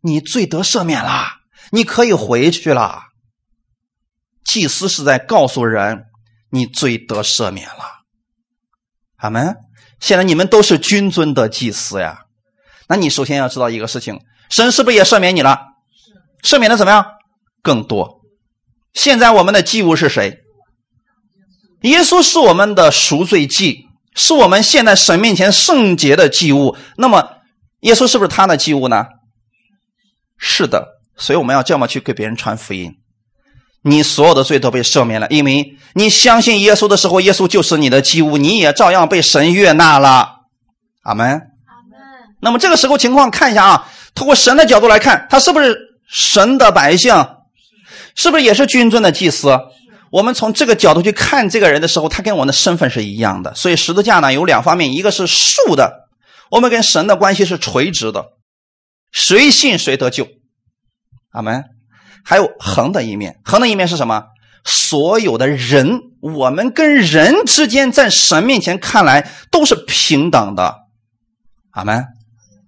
[0.02, 1.26] 你罪得赦免了，
[1.70, 3.02] 你可以回去了。
[4.44, 6.06] 祭司是在告诉人，
[6.50, 8.01] 你罪得赦免了。
[9.22, 9.56] 阿门。
[10.00, 12.18] 现在你们都是君尊的祭司呀，
[12.88, 14.20] 那你首先要知道一个事情：
[14.50, 15.58] 神是不是也赦免你了？
[16.42, 17.06] 赦免的怎么样？
[17.62, 18.20] 更多。
[18.92, 20.40] 现在我们的祭物是谁？
[21.82, 26.76] 耶稣是我们的赎罪祭，是我们现在神面前圣洁的祭物。
[26.96, 27.36] 那么，
[27.80, 29.06] 耶稣是不是他的祭物呢？
[30.36, 32.92] 是的，所以我们要这么去给别人传福音。
[33.82, 40.40] 你所有的罪都被赦免了，因为你相信耶稣的时候，耶稣就是你的祭物，你也照样被神悦纳了。
[41.02, 41.26] 阿门。
[41.26, 41.42] 阿门。
[42.40, 45.76] 那么这个时候情况看一下啊，通过神的角度来看，他是不是
[46.08, 47.12] 神的百姓？
[48.14, 49.58] 是不是也是君尊的祭司？
[50.10, 53.54] 我们从这个角度去看这个人的时候，他跟我们的身份是一样的。
[53.54, 56.06] 所以十字架呢有两方面，一个是竖的，
[56.50, 58.26] 我们跟神的关系是垂直的，
[59.10, 60.28] 谁信谁得救。
[61.32, 61.64] 阿门。
[62.24, 64.24] 还有横的一面，横的一面是什么？
[64.64, 70.74] 所有的人，我们跟人之间在神面前看来都是平等的。
[71.72, 72.04] 阿门。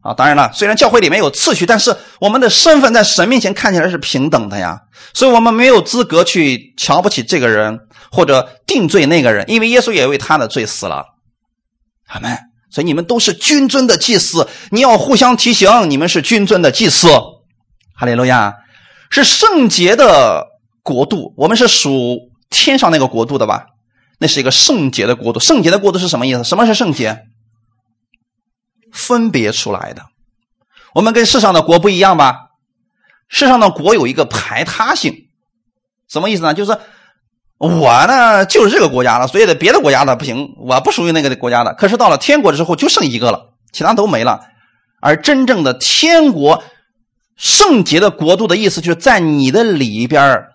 [0.01, 4.79] 啊，当然了，虽然教会里面有次序，但是我们的身份在神面前看起来是平等的呀，
[5.15, 7.79] 所以我们没有资格去瞧不起这个人
[8.11, 11.07] 或者定罪那个人，因为耶稣也为他的罪死了。
[12.09, 12.37] 阿门。
[12.71, 17.09] 所以你们都是君尊的祭司，你要互相提醒，你们是君尊的祭司。
[17.95, 18.53] 哈利路亚，
[19.15, 20.49] 是圣洁的
[20.83, 23.67] 国度，我们是属天上那个国度的吧？
[24.19, 25.39] 那是一个圣洁的国度。
[25.39, 26.43] 圣洁的国度是什么意思？
[26.43, 27.27] 什么是圣洁？
[28.91, 30.03] 分别出来的，
[30.95, 32.49] 我们跟世上的国不一样吧？
[33.29, 35.29] 世上的国有一个排他性，
[36.09, 36.53] 什么意思呢？
[36.53, 36.77] 就是
[37.59, 41.73] 我呢就是这个国家了，所以的别的国家的不行，我不属于那个国家的。
[41.75, 44.41] 可是到了天国之后，就剩一个了，其他都没了。
[45.01, 46.65] 而真正的天国
[47.37, 50.47] 圣洁的国度的意思，就是在你的里边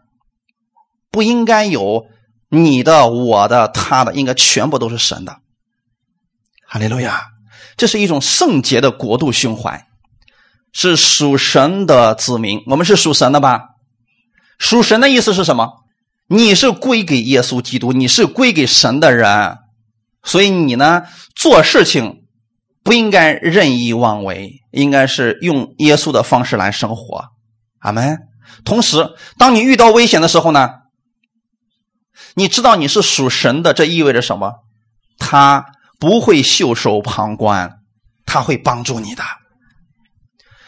[1.12, 2.08] 不应该有
[2.50, 5.38] 你的、我的、他的，应该全部都是神的。
[6.66, 7.22] 哈利路亚。
[7.76, 9.88] 这是一种圣洁的国度胸怀，
[10.74, 12.62] 是属神的子民。
[12.66, 13.70] 我们是属神的吧？
[14.58, 15.86] 属神的意思是什么？
[16.28, 19.60] 你是归给耶稣基督，你是归给神的人，
[20.24, 21.04] 所以你呢
[21.34, 22.19] 做事情
[22.84, 27.26] 不应该任意妄为，应该是用耶稣的方式来生活。
[27.80, 28.18] 阿门。
[28.64, 30.70] 同时，当你遇到危险的时候呢，
[32.36, 34.54] 你知道你是属神的，这意味着什么？
[35.18, 35.66] 他。
[36.02, 37.80] 不会袖手旁观，
[38.26, 39.24] 他会帮助你的。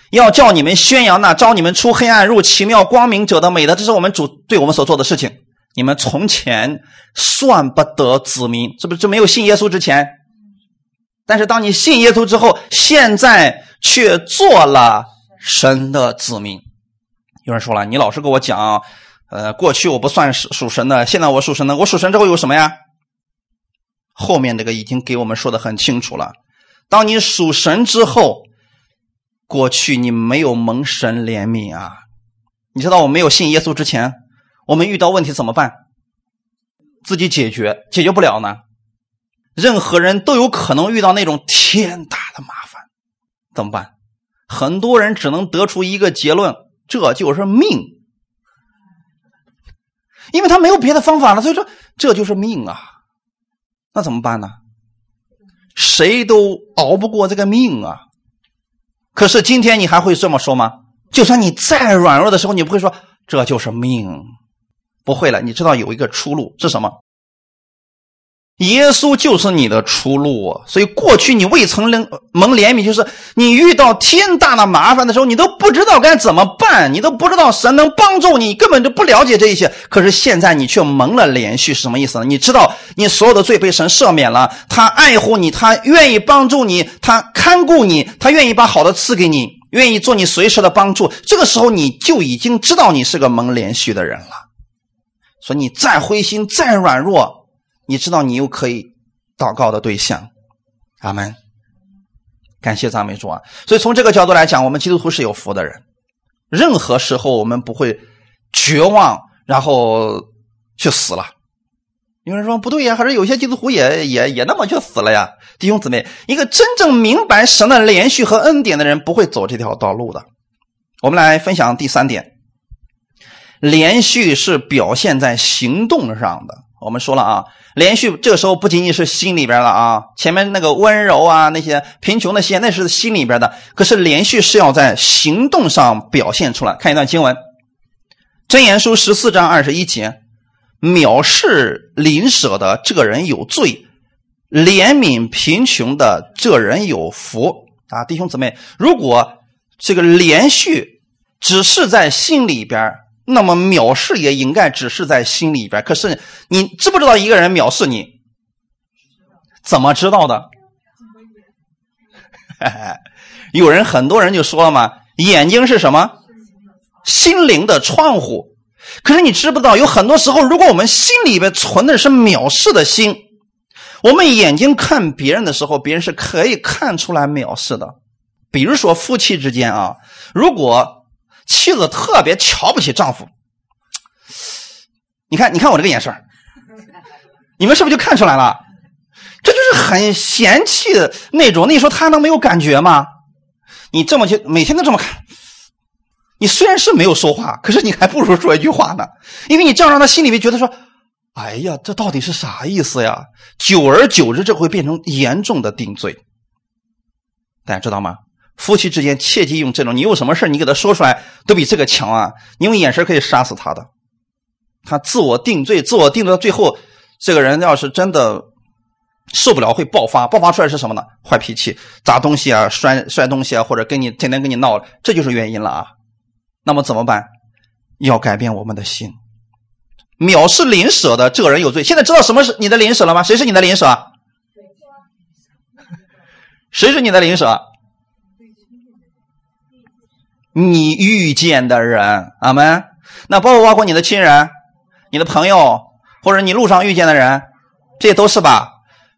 [0.09, 5.31] 要叫你们宣扬那招你们出黑暗入奇妙光明者的美德，这是我们主对我们所做的事情。
[5.73, 6.81] 你们从前
[7.15, 8.99] 算不得子民，是不是？
[8.99, 10.05] 就没有信耶稣之前，
[11.31, 15.05] 但是当你信耶稣之后，现在却做了
[15.39, 16.59] 神的子民。
[17.45, 18.81] 有人说了，你老是跟我讲，
[19.29, 21.77] 呃，过去我不算是属神的，现在我属神的。
[21.77, 22.73] 我属神之后有什么呀？
[24.11, 26.33] 后面这个已经给我们说的很清楚了。
[26.89, 28.43] 当你属神之后，
[29.47, 31.93] 过去你没有蒙神怜悯啊！
[32.73, 34.15] 你知道我没有信耶稣之前，
[34.67, 35.71] 我们遇到问题怎么办？
[37.05, 38.57] 自己解决，解决不了呢？
[39.61, 42.81] 任何人都有可能遇到那种天大的麻烦，
[43.53, 43.93] 怎么办？
[44.47, 46.55] 很多人只能得出一个结论：
[46.87, 48.01] 这就是命，
[50.33, 51.41] 因为他没有别的方法了。
[51.41, 52.81] 所以说，这就是命啊！
[53.93, 54.49] 那怎么办呢？
[55.73, 58.07] 谁都熬不过这个命啊！
[59.13, 60.79] 可是今天你还会这么说吗？
[61.11, 62.93] 就算你再软弱的时候，你不会说
[63.27, 64.23] 这就是命，
[65.05, 65.41] 不会了。
[65.41, 67.03] 你知道有一个出路是什么？
[68.57, 79.73] 耶稣就是你的出路，所以过去你未曾能蒙怜悯，就是你遇到天大的麻烦的时候，你都不知道该怎么办，你都不知道神能帮助你，根本就不了解这一切。
[79.89, 82.25] 可是现在你却蒙了连续，什么意思呢？
[82.25, 91.11] 你知道你所有的罪被神赦免了，他爱护你，他愿意帮助你，他看顾你，他愿意把好的赐给你，愿意做你随时的帮助。
[91.25, 94.51] 这个时候你就已经知道你是个蒙连续的人了。
[95.41, 97.40] 所以你再灰心，再软弱。
[97.91, 98.93] 你知道你又可以
[99.37, 100.29] 祷告的对象，
[101.01, 101.35] 阿门。
[102.61, 103.41] 感谢赞美主啊！
[103.67, 105.83] 所以从这个角度来讲，我们基督徒是有福的人。
[106.47, 107.99] 任何时候我们不会
[108.53, 110.21] 绝望，然后
[110.77, 111.25] 去死了。
[112.23, 115.31] 有人说不对呀，还是有些基督徒也也也那么去死了呀？
[115.59, 120.23] 弟兄姊妹，一个真正明白神的连续和恩典的人，不会走这条道路的。
[121.01, 122.35] 我们来分享第三点：
[123.59, 126.59] 连续是表现在行动上的。
[126.81, 133.53] 我们说了啊，连续这个时候不仅仅是心里边了啊，前面那个温柔啊，那些贫穷的些，那是心里边的。
[133.75, 136.75] 可是连续是要在行动上表现出来。
[136.79, 137.35] 看一段经文，
[138.47, 140.21] 《真言书》十四章二十一节：
[140.81, 143.85] 藐视邻舍的这人有罪，
[144.49, 148.05] 怜悯贫穷的这人有福啊！
[148.05, 149.33] 弟兄姊妹，如果
[149.77, 151.01] 这个连续
[151.39, 152.91] 只是在心里边。
[153.25, 155.83] 那么藐视也应该只是在心里边。
[155.83, 156.19] 可是
[156.49, 158.21] 你知不知道一个人藐视你？
[159.63, 160.49] 怎么知道的？
[163.53, 166.11] 有人很多人就说了嘛，眼睛是什么？
[167.03, 168.57] 心灵的窗户。
[169.03, 173.15] 可是你知不知道，有很多时候，如果我们心里边存的是藐视的心，
[174.01, 177.95] 我们眼睛看别人的时候，别人是可以看出来藐视的。
[178.51, 179.97] 比如说夫妻之间啊，
[180.33, 181.00] 如果。
[181.51, 183.27] 妻子特别瞧不起丈夫，
[185.29, 186.13] 你看，你看我这个眼神
[187.59, 188.57] 你们是不是就看出来了？
[189.43, 191.67] 这就是很嫌弃的那种。
[191.67, 193.05] 那你说他能没有感觉吗？
[193.91, 195.25] 你这么去每天都这么看，
[196.39, 199.05] 你虽然是没有说话，可是你还不如说一句话呢，
[199.49, 200.73] 因为你这样让他心里面觉得说
[201.33, 203.25] ：“哎呀，这到底是啥意思呀？”
[203.59, 206.23] 久而久之，这会变成严重的定罪。
[207.65, 208.15] 大家知道吗？
[208.57, 212.33] 夫妻之间切记用这种，你有什么事你给他说出来，都比这个强啊！
[212.59, 213.87] 你用眼神可以杀死他的，
[214.83, 216.77] 他自我定罪，自我定到最后，
[217.19, 218.43] 这个人要是真的
[219.33, 221.03] 受不了，会爆发，爆发出来是什么呢？
[221.23, 225.87] 坏脾气，砸东西啊，摔摔东西啊，或者跟你天天跟你闹，这就是原因了啊！
[226.63, 227.25] 那么怎么办？
[227.99, 229.13] 要改变我们的心。
[230.19, 231.83] 藐视邻舍的这个人有罪。
[231.83, 233.23] 现在知道什么是你的邻舍了吗？
[233.23, 234.11] 谁是你的邻舍？
[236.69, 237.59] 谁是你的邻舍？
[240.53, 242.83] 你遇见的人，阿门。
[243.27, 244.49] 那包括包括你的亲人、
[245.11, 245.79] 你的朋友，
[246.23, 247.41] 或者你路上遇见的人，
[247.99, 248.69] 这些都是吧？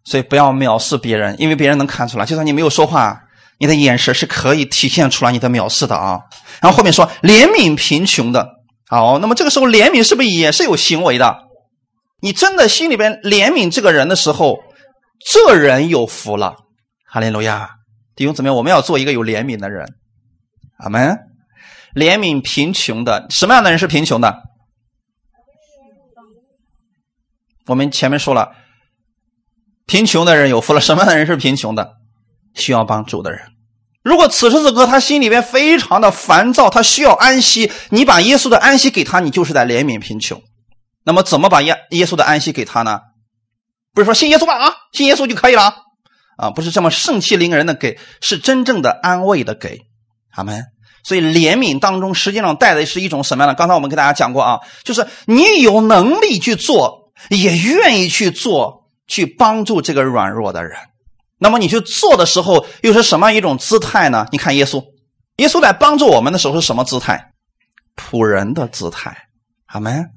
[0.03, 2.25] 所以不要藐视别人，因为别人能看出来。
[2.25, 3.21] 就算你没有说话，
[3.57, 6.19] 你的眼神是可以体现出来你的藐视的啊。
[6.61, 8.47] 然后后面说怜悯贫穷的，
[8.89, 11.37] 好，那么这个时候怜悯是不是也是有行为的？
[12.21, 14.59] 你真的心里边怜悯这个人的时候，
[15.25, 16.55] 这人有福了。
[17.05, 17.69] 哈利路亚，
[18.15, 19.87] 弟兄姊妹，我们要做一个有怜悯的人。
[20.83, 21.17] 阿门，
[21.95, 24.43] 怜悯贫穷的，什么样的人是贫穷的？
[27.67, 28.51] 我们前面说了，
[29.85, 30.81] 贫穷的人有福了。
[30.81, 31.93] 什么样的人是贫穷的？
[32.53, 33.41] 需要帮助的人。
[34.03, 40.43] 如果此时此刻他心里边非常的烦躁，他需要安息，你把耶稣的安息给他，你就是在怜悯贫穷。
[41.05, 42.99] 那么怎么把耶耶稣的安息给他呢？
[43.93, 45.73] 不是说信耶稣吧啊，信耶稣就可以了
[46.35, 46.51] 啊？
[46.51, 49.79] 不是这么盛气凌人的给，是真正的安慰的给。
[50.31, 50.65] 阿门。
[51.03, 53.55] 所以怜悯当中实际上带的是一种什么样的？
[53.55, 60.77] 刚才我们给大家讲过啊，就是你有能力去做，也愿意去做，去帮助这个软弱的人。
[61.37, 64.25] 那么你去做的时候，又是什么样一种姿态呢？
[64.31, 64.81] 你看耶稣，
[65.37, 67.31] 耶稣在帮助我们的时候是什么姿态？
[67.97, 69.15] 仆人的姿态。
[69.65, 70.09] 阿门。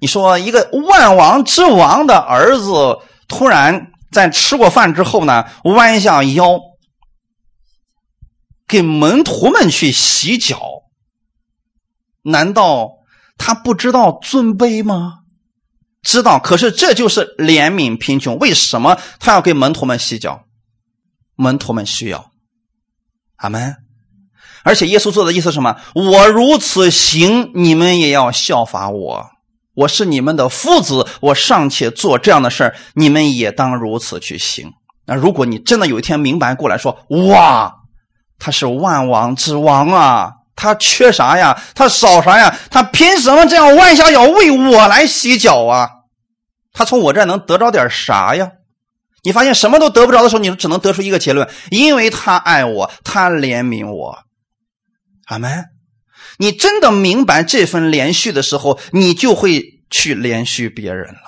[0.00, 6.58] 你说一个万王之王的儿子，突然在吃过饭之后呢，弯下腰。
[8.66, 10.60] 给门徒们去洗脚，
[12.22, 12.90] 难道
[13.36, 15.20] 他不知道尊卑吗？
[16.02, 18.38] 知道，可是这就是怜悯贫穷。
[18.38, 20.44] 为什么他要给门徒们洗脚？
[21.36, 22.30] 门徒们需要，
[23.36, 23.76] 阿门。
[24.62, 25.76] 而且耶稣做的意思是什么？
[25.94, 29.30] 我如此行，你们也要效法我。
[29.74, 34.72] 我是你们的夫子，我尚且做这样的事你们也当如此去行。
[35.04, 37.74] 那如果你真的有一天明白过来说，哇！
[38.38, 41.62] 他是万王之王啊，他缺啥呀？
[41.74, 42.54] 他少啥呀？
[42.70, 45.88] 他凭什么这样弯下腰为我来洗脚啊？
[46.72, 48.50] 他从我这能得着点啥呀？
[49.22, 54.18] 你发现什么都得不着的时候，你只能得出一个结论：因为他爱我，他怜悯我。
[55.26, 55.64] 阿门。
[56.38, 61.20] 你真的明白这份连续的时候，你就会去连续别人了。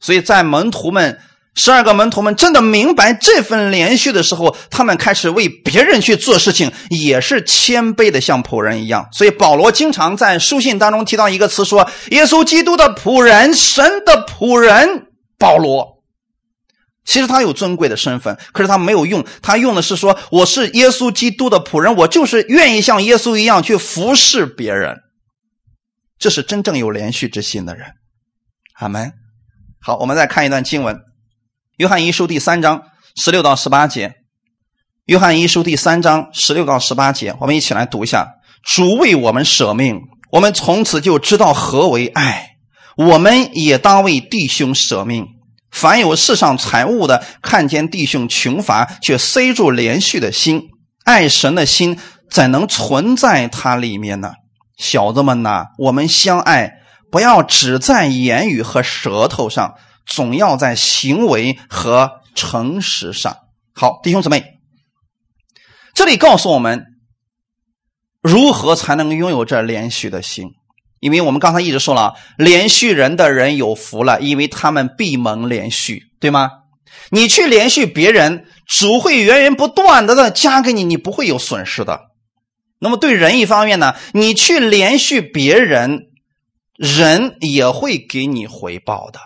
[0.00, 1.20] 所以在门徒们。
[1.58, 9.08] 十二个门徒们真的明白这份连续的时候，他们开始为别人去做事情，也是谦卑的像仆人一样。
[9.10, 15.98] 所以保罗经常在书信当中提到一个词，说耶稣基督的仆人，神的仆人保罗。
[17.04, 24.96] 其实他有尊贵的身份，可是他没有用，他用的是说我是耶稣基督的仆人，我就是愿意像耶稣一样去服侍别人。
[26.20, 27.86] 这是真正有连续之心的人。
[28.74, 29.10] 阿门。
[29.80, 30.96] 好，我们再看一段经文。
[31.78, 32.82] 约翰一书第三章
[33.14, 34.14] 十六到十八节，
[35.04, 38.26] 约翰一书第三章十六到十八节，我们一起来读一下：
[38.64, 40.00] 主为我们舍命，
[40.32, 42.56] 我们从此就知道何为爱。
[42.96, 45.24] 我们也当为弟兄舍命。
[45.70, 50.64] 凡有世上财物的，看见弟兄穷乏，却塞住连续的心，
[51.04, 51.96] 爱神的心
[52.28, 54.32] 怎能存在他里面呢？
[54.76, 56.72] 小子们呐，我们相爱，
[57.12, 59.74] 不要只在言语和舌头上，
[60.08, 63.36] 总要在行为和诚实上。
[63.72, 64.58] 好，弟兄姊妹，
[65.94, 66.84] 这里告诉我们
[68.20, 70.48] 如何才能拥有这连续的心。
[71.00, 76.50] 因为我们刚才一直说了，连续人的人有福了，因为他们闭门连续，对吗？
[77.10, 82.00] 你去连续别人，主会源源不断的的加给你，你不会有损失的。
[82.80, 86.08] 那么对人一方面呢，你去连续别人，
[86.76, 89.20] 人也会给你回报的。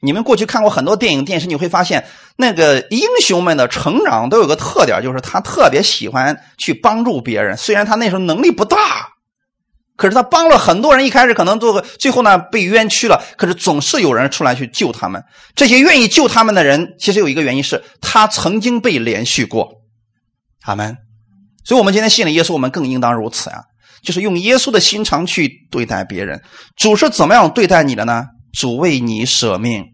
[0.00, 8.76] 你们过去看过很多电影电视，你会发现那个英雄们的成长都有个特点，就是他特别喜欢去帮助别人，虽然他那时候能力不大。
[9.96, 13.22] 可是他帮了很多人，一开始可能做个，最后呢被冤屈了。
[13.36, 15.22] 可是总是有人出来去救他们。
[15.54, 19.68] 这些愿意救他们的人，其实有一个原因是他曾经被连续过。
[20.62, 20.96] 阿门。
[21.66, 23.60] 所以，我们今天信了耶稣，我们更应当如此啊！
[24.02, 26.40] 就是用耶稣的心肠去对待别人。
[26.78, 28.24] 主是怎么样对待你的呢？
[28.52, 29.86] 主为你舍命，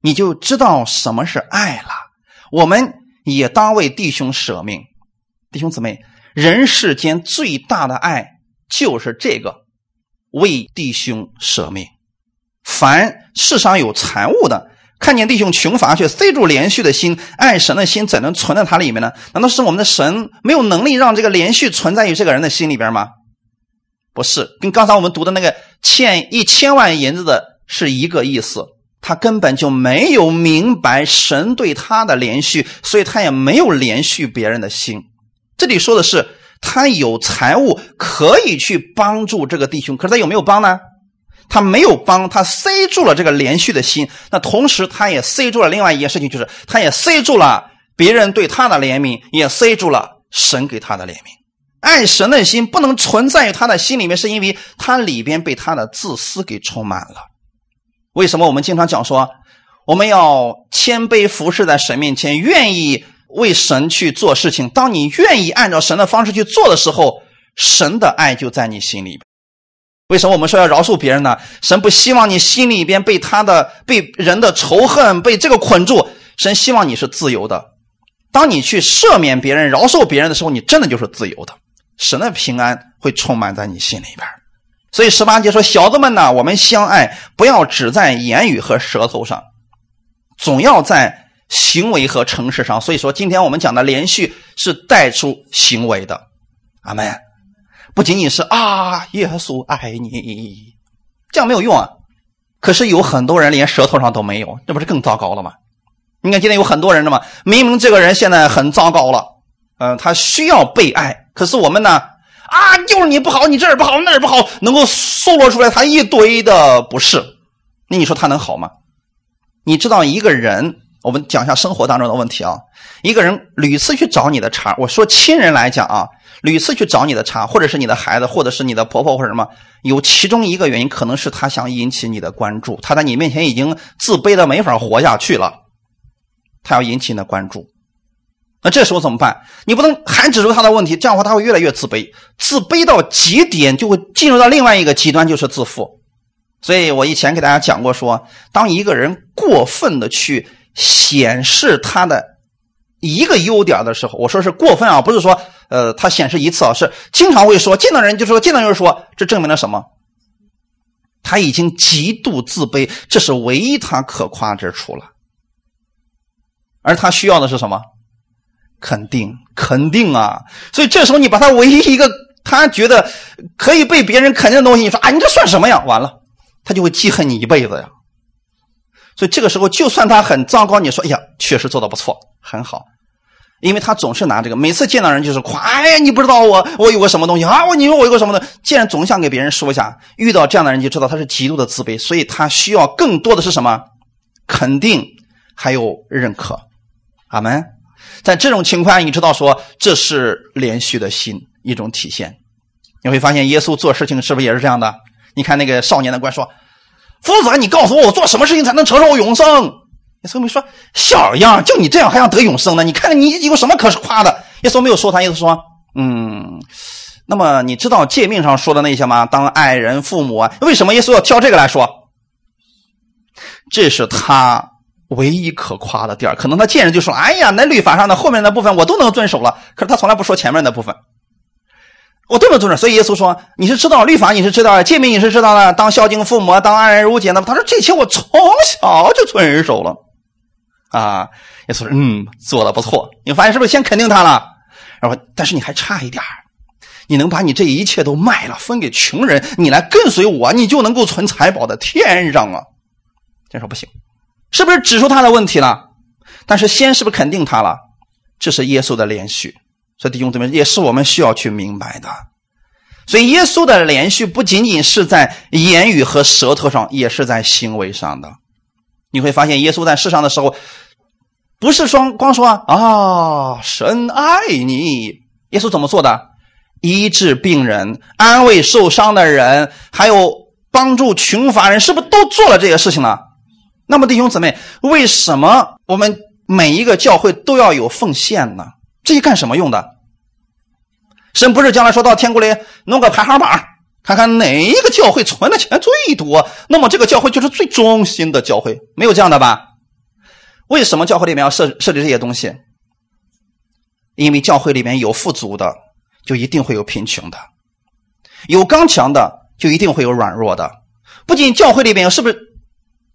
[0.00, 1.90] 你就知道什么是爱了。
[2.50, 2.94] 我们
[3.24, 4.82] 也当为弟兄舍命，
[5.50, 6.00] 弟兄姊妹，
[6.34, 8.28] 人世间最大的爱。
[8.74, 9.66] 就是这个，
[10.30, 11.88] 为弟兄舍命。
[12.64, 19.12] 凡世上有财物的，看见弟兄穷乏，却塞住连续的心，爱神的心怎能存在他里面呢？
[19.34, 23.10] 难道是我们的神没有能力让这个连续存在于这个人的心里边吗？
[24.14, 28.66] 不是，跟刚才我们读的那个欠一千万银子的是一个意思。
[29.00, 35.02] 他根本就没有明白神对他的连续，所以他也没有连续别人的心。
[35.56, 36.28] 这里说的是。
[36.64, 40.78] 他有财物可以去帮助这个弟兄，可是他有没有帮呢？
[41.48, 44.08] 他没有帮，他塞住了这个连续的心。
[44.30, 51.34] 那同时，他也塞住了另外一件事情，就是他也塞住了别人对他的怜悯，也塞住了神给他的怜悯。
[51.80, 57.31] 爱神的心不能存在于他的心里面，是因为他里边被他的自私给充满了。
[58.14, 59.30] 为什么我们经常讲说，
[59.86, 63.04] 我们要谦卑服侍在神面前，愿意？
[63.34, 67.22] 为神去做事情，当你愿意按照神的方式去做的时候，
[67.56, 69.20] 神的爱就在你心里边。
[70.08, 71.38] 为什么我们说要饶恕别人呢？
[71.62, 76.06] 神不希望你心里边被他的、被人的仇恨、被这个捆住。
[76.36, 77.70] 神希望你是自由的。
[78.30, 81.54] 当你去赦免别人、饶恕别人的时候，你真的就是自由的。
[81.96, 84.28] 神的平安会充满在你心里边。
[84.92, 89.42] 所以十八节说：“小子们呐，我们相爱，不要只在言语和舌头上，
[90.38, 91.18] 总要在。”
[91.52, 96.28] 行为和诚实上，所以说今天我们讲的连续是带出行为的，
[96.80, 97.14] 阿门。
[97.94, 100.74] 不仅仅是啊，耶稣爱你，
[101.30, 101.90] 这样没有用啊。
[102.58, 105.52] 可是有很多人连舌头上都没有，这不是更糟糕了吗？
[106.22, 109.26] 你看今天有很多人的嘛，明明这个人现在很糟糕了，
[109.76, 112.00] 嗯，他需要被爱，可是我们呢，
[112.52, 117.24] 啊，就是你不好，你这儿不好，那儿不好，能够搜罗出来他一堆的不是，
[117.88, 118.70] 那你说他能好吗？
[119.64, 120.76] 你知道一个人。
[121.04, 122.56] 我们讲一下生活当中的问题啊。
[123.02, 126.06] 一个人屡次去找你的茬，我说亲人来讲啊，
[126.42, 129.48] 屡次去找你的茬，或者是你的孩子，或者是你的婆婆或者什么，
[129.82, 135.52] 有其中一个原因，可能是他想引起你的关注，他在你面前已经自卑的没法活下去了，
[136.62, 137.66] 他要引起你的关注。
[138.62, 139.42] 那这时候怎么办？
[139.66, 146.00] 你不能还指出他的问题，这样的话他会越来越自卑，自卑到极点就会进入到另外一个极端，就是自负。
[146.62, 150.48] 所以我以前给大家讲过，说当一个人过分的去。
[150.74, 152.38] 显示他的
[152.98, 155.38] 一个优点的时候，我说是过分啊，不是说
[155.68, 159.84] 呃他显示一次啊，是经常会说见到人就说见到人就说，这证明了什么？
[161.22, 165.10] 他已经极度自卑，这是唯一他可夸之处了。
[166.80, 167.82] 而他需要的是什么？
[168.82, 170.40] 肯定，肯定啊！
[170.72, 172.10] 所以这时候你把他唯一一个
[172.44, 173.08] 他觉得
[173.56, 175.82] 可以被别人肯定的东西，你说啊，你这算什么呀？
[175.86, 176.18] 完了，
[176.64, 177.88] 他就会记恨你一辈子呀。
[179.16, 182.82] 所以这个时候，就算他很糟糕，你说：“哎呀，确实做的不错，很好。”
[183.60, 187.64] 因为他总是拿这个，每次见到人就是夸：“哎呀，你不知道我，我有个什么东西啊？
[187.66, 189.96] 我你说我有个什么的？”既然总想给别人说一下。
[190.16, 193.82] 遇到这样的人，就知道他是极度的自卑，所以他需要更多的是什么？
[194.48, 195.06] 肯定，
[195.54, 196.58] 还有认可。
[197.28, 197.62] 阿门。
[198.22, 202.36] 在这种情况，你知道说这是连续的心一种体现。
[203.04, 204.94] 你会发现，耶稣做事情是不是也是这样的？
[205.34, 206.48] 你看那个少年的官说。
[207.22, 209.46] 夫子，你告诉我，我做什么事情才能承受永生？
[209.66, 212.82] 耶稣没说，小样，就你这样还想得永生呢？
[212.82, 214.42] 你看你有什么可夸的？
[214.62, 215.56] 耶稣没有说他，耶稣说，
[215.94, 216.60] 嗯，
[217.26, 219.24] 那么你知道诫命上说的那些吗？
[219.24, 220.52] 当爱人父母啊？
[220.62, 221.88] 为什么耶稣要挑这个来说？
[223.70, 224.71] 这是他
[225.12, 226.34] 唯一可夸的地儿。
[226.34, 230.94] 可能他见人就说：“哎呀，那律法上的后面的部分我都能遵守了。”可是他从来不说前面的部分。
[232.28, 232.76] 我都能遵守。
[232.76, 235.72] 所以耶稣说：“你是知道律法，你是知道诫命，你是知道的。
[235.72, 238.24] 当孝敬父母，当爱人如己。”那么他说：“这些我从
[238.66, 239.94] 小就遵守了。”
[240.90, 241.28] 啊，
[241.68, 243.10] 耶稣说：“嗯，做的不错。
[243.24, 244.46] 你发现是不是先肯定他了？
[245.00, 246.22] 然后，但是你还差一点
[247.08, 252.62] 你能把你这一切都卖了，分给穷人，你来跟随我，你就能够存财宝在天上啊！”
[253.50, 253.88] 这说不行，
[254.52, 255.88] 是不是指出他的问题了？
[256.46, 257.78] 但是先是不是肯定他了？
[258.38, 259.56] 这是耶稣的连续。
[259.98, 262.08] 所以弟兄姊妹，也是我们需要去明白的。
[263.06, 268.32] 所以耶稣的连续不仅仅是在言语和舌头上，也是在行为上的。
[269.10, 270.54] 你会发现，耶稣在世上的时候，
[271.58, 275.22] 不是说光说啊，神爱你。
[275.50, 276.30] 耶稣怎么做的？
[276.80, 280.32] 医治病人，安慰受伤的人，还有
[280.70, 283.20] 帮助穷乏人，是不是都做了这些事情了？
[283.92, 288.64] 那么弟兄姊妹，为什么我们每一个教会都要有奉献呢？
[289.04, 289.96] 这些干什么用的？
[291.34, 293.62] 神不是将来说到天国里弄个排行榜，
[294.02, 299.60] 看看哪一个教会存的钱最多，那么这个教会就是最忠心的教会，没有这样的吧？
[300.68, 302.54] 为什么教会里面要设设置这些东西？
[304.14, 305.70] 因为教会里面有富足的，
[306.24, 307.36] 就一定会有贫穷的；
[308.48, 310.70] 有刚强的，就一定会有软弱的。
[311.26, 312.38] 不仅教会里面，是不是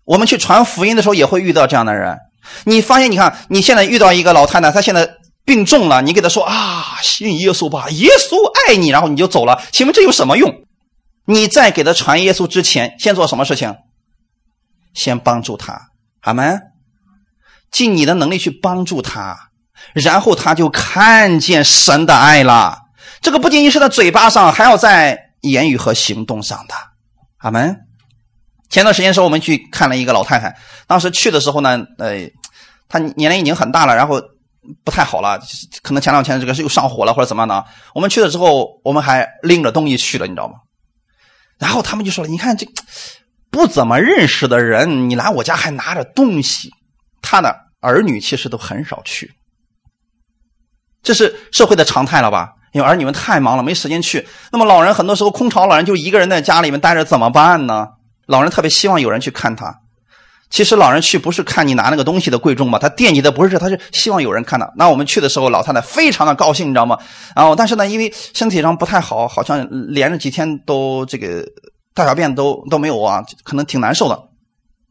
[0.08, 2.18] 我们去传福音的时候也会遇到这样的人？
[2.64, 8.38] 你发现，你看你现在遇到一个老太太，她现在病重了，你给她说啊，信耶稣吧，耶稣
[8.70, 9.62] 爱你，然后你就走了。
[9.74, 10.64] 请问这有什么用？
[11.26, 13.76] 你在给她传耶稣之前，先做什么事情？
[14.94, 15.90] 先帮助她，
[16.22, 16.62] 阿门。
[17.70, 19.50] 尽你的能力去帮助他，
[19.94, 22.80] 然后他就看见神的爱了。
[23.22, 26.74] 这个不仅仅是在嘴巴上，还要在言语和行动上的。
[27.40, 27.87] 阿门。
[28.70, 30.56] 前段时间时候，我们去看了一个老太太，
[30.88, 32.30] 当时去的时候呢，呃，
[32.90, 34.22] 她年龄已经很大了，然后
[34.84, 35.40] 不太好了，
[35.82, 37.66] 可能前两天这个是又上火了或者怎么样的。
[37.96, 40.56] 我们去了之后，我们还拎着东西去了，你知道吗？
[41.58, 42.68] 然后他们就说了：“你看这
[43.50, 46.70] 不怎么认识的人，你来我家还拿着东西。”
[47.20, 49.34] 他的儿女其实都很少去，
[51.02, 52.54] 这是社会的常态了吧？
[52.74, 54.28] 因为儿女们太忙了，没时间去。
[54.52, 57.88] 那么老人很多时候空巢老人就一个人在家里面待着，怎么办呢？
[58.28, 59.80] 老人特别希望有人去看他。
[60.50, 64.72] 其实老人去不是看你拿那个东西的贵重嘛，他惦记的不是这，他是希望有人看他。
[64.76, 66.98] 那我们去的时候，老太太非常的高兴，你知道吗？
[67.36, 71.44] 然后但是呢，因为身体上不太好，好像连着几天都这个
[71.94, 74.22] 大小便都都没有啊，可能挺难受的。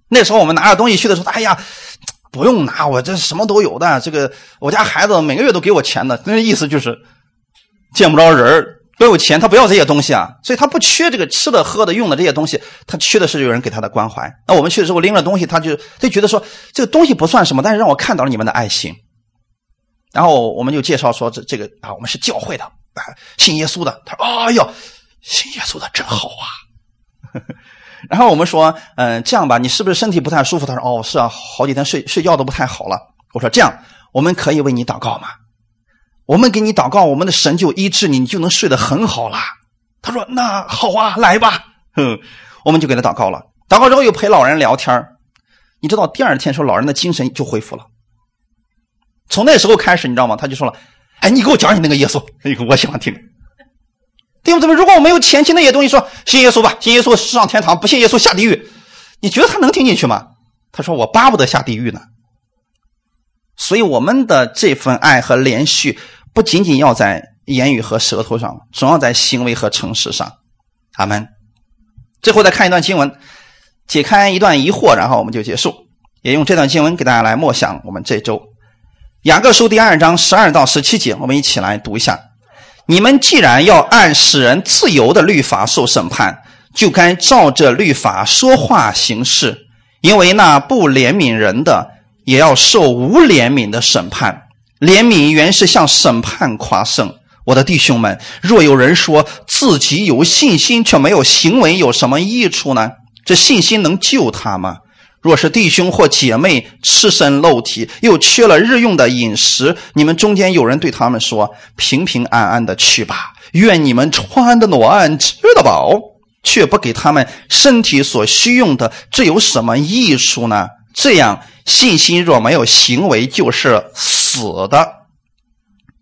[0.08, 1.56] 那时候我们拿着东西去的时候，哎呀。
[2.32, 3.98] 不用拿，我这什么都有的。
[4.00, 4.30] 这个
[4.60, 6.98] 我家孩子每个月都给我钱的，那意思就是
[7.94, 8.62] 见不着人
[8.98, 14.32] 不有钱，他不要这些东西啊，所以他不缺这个吃的、喝的、用的这些东西，他缺的是有人给他的关怀。
[14.46, 16.42] 那我们去的时候拎了东西，他就他就觉得说
[16.72, 18.94] 这个东西不算什么，但是让我看到了你们的爱心。
[20.12, 22.64] 然后我们就介绍说这这个啊，我们是教会的，
[23.36, 24.00] 信耶稣的。
[24.06, 24.66] 他说：“哎呦，
[25.20, 27.40] 信耶稣的真好啊。
[28.08, 30.64] ”然后我们说，嗯，这样吧，你是不是身体不太舒服？
[30.64, 32.98] 他说，哦，是啊，好几天睡睡觉都不太好了。
[33.34, 33.70] 我说，这样，
[34.12, 35.28] 我们可以为你祷告吗？
[36.26, 39.38] 我们给你祷告，我们的神就医治你，你就能睡得很好了。
[40.02, 41.64] 他说，那好啊，来吧。
[41.94, 42.18] 哼，
[42.64, 43.46] 我们就给他祷告了。
[43.68, 45.06] 祷告之后又陪老人聊天
[45.80, 47.86] 你知道，第二天说老人的精神就恢复了。
[49.28, 50.36] 从那时候开始，你知道吗？
[50.36, 50.74] 他就说了，
[51.20, 52.24] 哎，你给我讲你那个耶稣，
[52.68, 53.14] 我喜欢听。
[54.42, 58.68] 弟兄姊妹，如果我没有前期那些东西，说信耶稣吧，信耶稣上天堂，不信耶稣下地狱，
[59.20, 60.28] 你觉得他能听进去吗？
[60.72, 62.00] 他说我巴不得下地狱呢。
[63.56, 65.98] 所以我们的这份爱和连续，
[66.36, 70.34] 不仅仅要在言语和舌头上，总要在行为和诚实上。
[70.96, 71.28] 阿门。
[72.20, 73.10] 最后再看一段经文，
[73.88, 75.86] 解开一段疑惑，然后我们就结束。
[76.20, 78.42] 也用这段经文给大家来默想我们这周
[79.22, 82.20] 雅各书第二章十二到十七节，我们一起来读一下。
[82.84, 86.42] 你们既然要按使人自由的律法受审判，
[86.74, 89.68] 就该照着律法说话行事，
[90.02, 91.92] 因为那不怜悯人的，
[92.26, 94.42] 也要受无怜悯的审判。
[94.80, 97.14] 怜悯原是向审判夸胜。
[97.44, 102.90] 我的弟兄们，若有人说自己有信心却没有行为，有什么益处呢？
[103.24, 104.78] 这信心能救他吗？
[105.22, 115.98] 若是弟兄或姐妹赤身露体，又缺了日用的饮食，你们中间有人对他们说：“平平安安的去吧，愿你们穿的暖，吃的饱，
[116.44, 124.92] 却不给他们身体所需用的，这有什么益处呢？”这样信心若没有行为，就是死死的。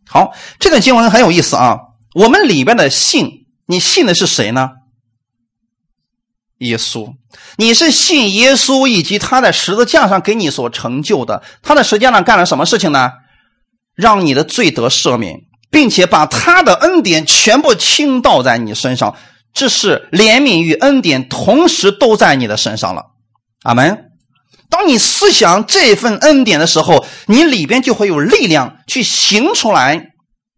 [0.07, 1.78] 好，这段经文很有意思啊。
[2.14, 4.70] 我们里边的信，你信的是谁呢？
[6.59, 7.14] 耶稣，
[7.57, 11.43] 你是信耶稣以及他在十字架上给你所成就的。
[11.62, 13.11] 他在十字架上干了什么事情呢？
[13.95, 19.16] 让你的罪得赦免，并且把他的恩典全部倾倒在你身上。
[19.53, 23.07] 这是怜悯与恩典同时都在你的身上了。
[23.62, 24.12] 阿门。
[24.71, 30.11] 当你思想这份恩典的时候，你里边就会有力量去行出来。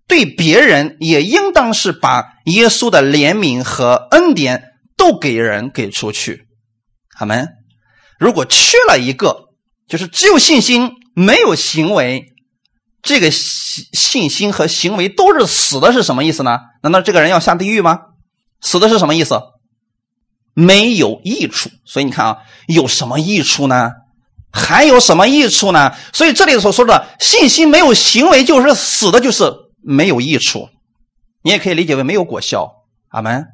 [0.08, 4.62] 对别人也应当是把耶稣的怜悯和恩典
[4.96, 6.46] 都给人给出去。
[7.18, 7.48] 阿门。
[8.18, 9.48] 如果缺了一个，
[9.88, 12.26] 就是只有信心没有行为，
[13.02, 16.56] 这个信信心和行为都是死的，是什么意思呢？
[16.84, 17.98] 难道这个人要下地狱吗？
[18.60, 19.40] 死的是什么意思？
[20.56, 21.68] 没有益处。
[21.84, 23.92] 所以你看啊，有什么益处呢？
[24.50, 25.94] 还有什么益处呢？
[26.14, 29.52] 所以这里所说的信心没有行为就是死的，就是
[29.82, 30.70] 没有益处。
[31.42, 32.72] 你也可以理解为没有果效。
[33.08, 33.48] 阿门。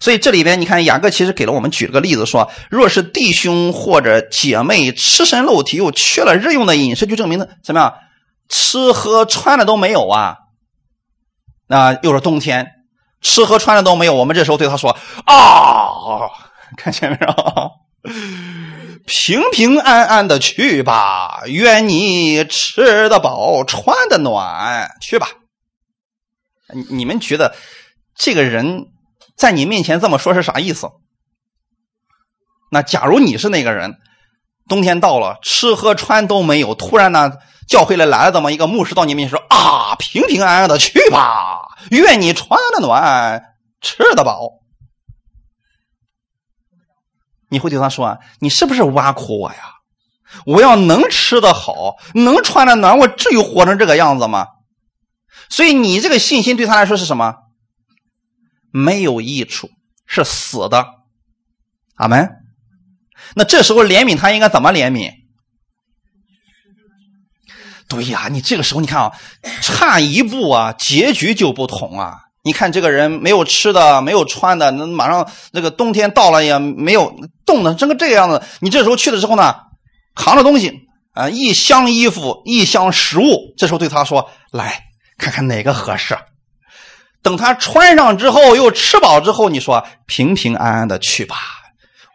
[0.00, 7.94] 所以这里边你看，雅各其实给了我们举了个例子，说若是弟兄或者姐妹吃身肉体，又缺了日用的饮食，就证明呢怎么样？
[8.48, 10.36] 吃喝穿的都没有啊。
[11.66, 12.77] 那又是冬天。
[13.20, 14.96] 吃喝穿的都没有，我们这时候对他说
[15.26, 16.30] ：“啊，
[16.76, 17.70] 看前面啊？
[19.06, 25.28] 平平安安的去吧，愿你吃得饱，穿得暖，去吧。”
[26.74, 27.54] 你你们觉得
[28.14, 28.88] 这个人
[29.36, 30.90] 在你面前这么说是啥意思？
[32.70, 33.96] 那假如你是那个人，
[34.68, 37.32] 冬天到了，吃喝穿都没有，突然呢，
[37.66, 44.60] 教会里来了这么一个牧师到你面前说：“啊，平平安安的去吧。”愿你穿的暖，吃的饱。
[47.50, 49.58] 你会对他说：“啊，你是不是挖苦我呀？
[50.44, 54.46] 我要能吃的好，能穿的暖，我至于活成这个样子吗？”
[55.48, 57.36] 所以你这个信心对他来说是什么？
[58.70, 59.70] 没有益处，
[60.06, 60.86] 是死的。
[61.94, 62.30] 阿门。
[63.34, 65.12] 那这时候怜悯他应该怎么怜悯？
[67.88, 69.12] 对呀，你这个时候你看啊，
[69.62, 72.18] 差一步啊，结局就不同啊。
[72.44, 77.14] 你看这个人没有吃的，没有穿的，那马上那个冬天到了也没有
[77.44, 78.42] 冻的，整个这个样子。
[78.60, 79.54] 你这时候去的时候呢，
[80.14, 80.80] 扛着东西
[81.14, 83.54] 啊，一箱衣服，一箱食物。
[83.56, 84.84] 这时候对他说：“来
[85.18, 86.16] 看看哪个合适。”
[87.22, 91.36] 等他穿上之后，又吃饱之后，你说平平安安的去吧。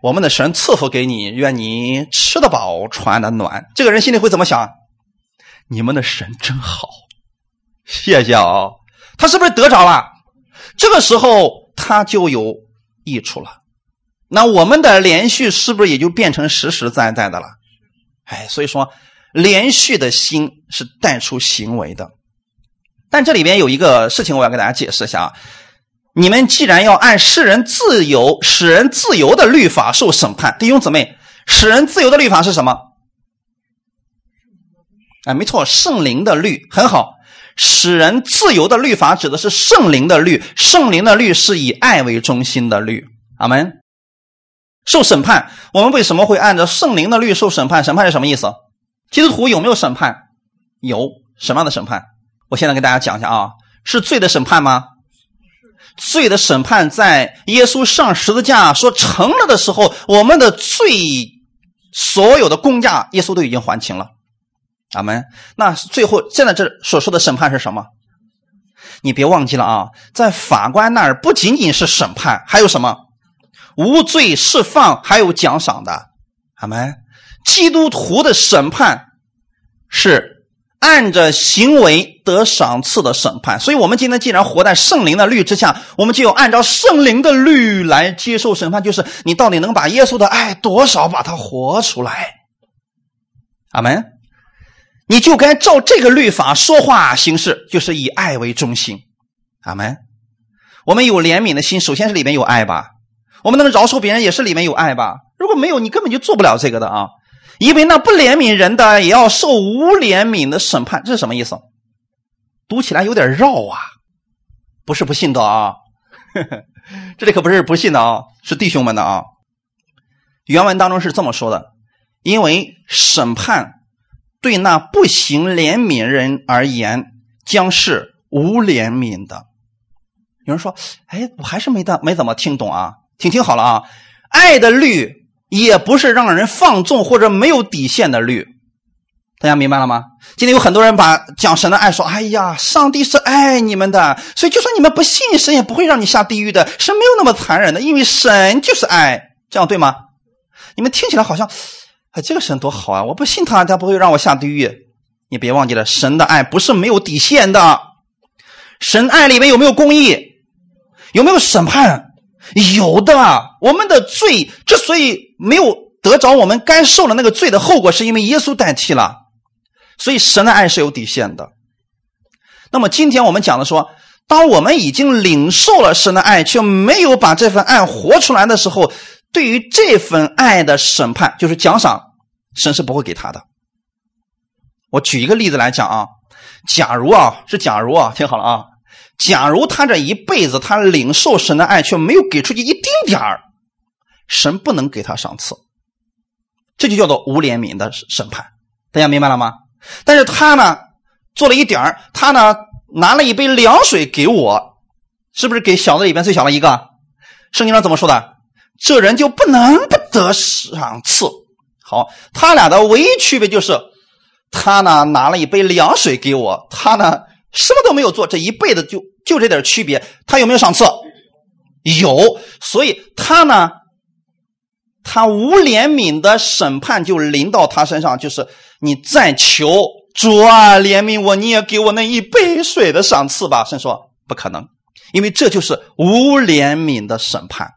[0.01, 3.65] 我们的神赐福给你，愿你吃得饱，穿得暖。
[3.75, 4.69] 这个人心里会怎么想？
[5.73, 6.87] 你们的神真好，
[7.85, 8.69] 谢谢啊！
[9.17, 10.05] 他是不是得着了？
[10.77, 12.53] 这个时候他就有
[13.03, 13.61] 益处了。
[14.27, 17.47] 那我们的连续是不是也就变成实实在在的了？
[18.25, 18.91] 哎，所以说
[19.33, 22.11] 连续的心是带出行为的。
[23.09, 25.33] 但这里边有一个事情，我要给大家解释一下啊。
[26.15, 32.92] 你们既然要按世人自由、使人自由的律法受审判，弟兄姊妹，使人自由的律法是什么？
[35.25, 37.13] 哎，没错，圣灵的律很好，
[37.55, 43.05] 使人自由的律法指的是圣灵的律，圣灵的律是以爱为中心的律。
[43.37, 43.79] 阿门。
[44.85, 47.83] 受审判，我们为什么会按照圣灵的律受审判？
[47.83, 48.51] 审判是什么意思？
[49.09, 50.23] 基督徒有没有审判？
[50.81, 51.09] 有
[51.39, 52.03] 什么样的审判？
[52.49, 53.51] 我现在给大家讲一下啊，
[53.85, 54.83] 是罪的审判吗？
[55.95, 61.29] 罪的审判在耶稣上十字架说成了的时候，我们的罪
[61.93, 64.09] 所有的公价，耶稣都已经还清了。
[64.93, 65.25] 阿门。
[65.55, 67.85] 那最后现在这所说的审判是什么？
[69.01, 72.97] 你别忘记了啊，在法官那儿不仅仅是审判，还有什么
[73.75, 76.09] 无罪释放，还有奖赏的。
[76.55, 76.95] 阿门。
[77.45, 79.07] 基督徒的审判
[79.89, 80.45] 是
[80.79, 92.35] 按着行为得赏赐的审判，所以我们今天既然活在圣灵的律之下，我们就要按照圣灵的律来接受审判，就是你到底能把耶稣的爱多少把它活出来。
[93.71, 94.12] 阿门。
[95.07, 98.99] 你就该照这个律法说话行事，就是以爱为中心。
[99.61, 99.97] 阿门。
[100.85, 102.91] 我们有怜悯的心，首先是里面有爱吧。
[103.43, 105.15] 我们能饶恕别人，也是里面有爱吧。
[105.37, 107.07] 如果没有，你根本就做不了这个的啊。
[107.59, 111.03] 因为那不怜悯人的，也要受无怜悯的审判。
[111.05, 111.57] 这是什么意思？
[112.67, 113.79] 读起来有点绕啊。
[114.85, 115.75] 不是不信的啊，
[117.17, 119.23] 这里可不是不信的啊，是弟兄们的啊。
[120.45, 121.71] 原文当中是这么说的：
[122.23, 123.75] 因为审判。
[124.43, 127.05] 对那不行怜悯人而言，
[127.45, 129.45] 将是无怜悯的。
[130.45, 130.75] 有人说
[131.07, 133.83] ：“哎，我还是没的没怎么听懂啊，听听好了啊。
[134.29, 138.45] 爱的律也不是让人放纵或者没有底线的律，
[139.39, 140.03] 大家明白了吗？
[140.35, 146.67] 今天有很多人把讲神的爱说：‘哎呀，上帝是爱你们的，所以就算你们不信神，也不会让你下地狱的。
[146.77, 149.95] 神没有那么残忍的，因为神就是爱。’这样对吗？
[150.75, 151.49] 你们听起来好像，
[152.13, 153.03] 哎，这个神多好啊！
[153.03, 154.87] 我不信他，他不会让我下地狱。
[155.29, 157.79] 你别忘记了，神的爱不是没有底线的。
[158.79, 160.15] 神爱里面有没有公义？
[161.13, 162.11] 有没有审判？
[162.75, 163.45] 有的。
[163.61, 169.23] 我们的罪之所以没有得着我们该受的那个罪的后果，是因为耶稣代替了。
[169.97, 171.49] 所以神的爱是有底线的。
[172.71, 173.89] 那么今天我们讲的说，
[174.27, 178.91] 当我们已经领受了神的爱，却没有把这份爱活出来的时候，
[179.33, 182.13] 对于这份爱的审判，就是奖赏，
[182.55, 183.43] 神是不会给他的。
[184.91, 186.07] 我举一个例子来讲啊，
[186.69, 188.65] 假如啊是假如啊，听好了啊，
[189.17, 193.41] 假如他这一辈子他领受神的爱，却没有给出去一丁点儿，
[194.27, 195.55] 神不能给他赏赐，
[196.77, 198.45] 这就叫做无怜悯的审判。
[198.91, 199.53] 大家明白了吗？
[200.05, 200.77] 但是他呢？
[201.35, 202.55] 做了一点儿，他呢
[202.93, 204.77] 拿了一杯凉水给我，
[205.33, 206.89] 是不是给小子里边最小的一个？
[207.51, 208.32] 圣经上怎么说的？
[208.79, 211.25] 这人就不能不得赏赐。
[211.83, 213.77] 好，他俩的唯一区别就是，
[214.51, 217.21] 他呢拿了一杯凉水给我，他呢
[217.51, 220.03] 什么都没有做，这一辈子就就这点区别。
[220.25, 220.85] 他有没有赏赐？
[221.83, 223.69] 有，所以他呢，
[225.03, 228.47] 他无怜悯的审判就临到他身上，就是
[228.79, 229.87] 你再求。
[230.13, 233.65] 主啊，怜悯我，你也给我那一杯水的赏赐吧。
[233.65, 234.67] 神说不可能，
[235.11, 237.67] 因为这就是无怜悯的审判。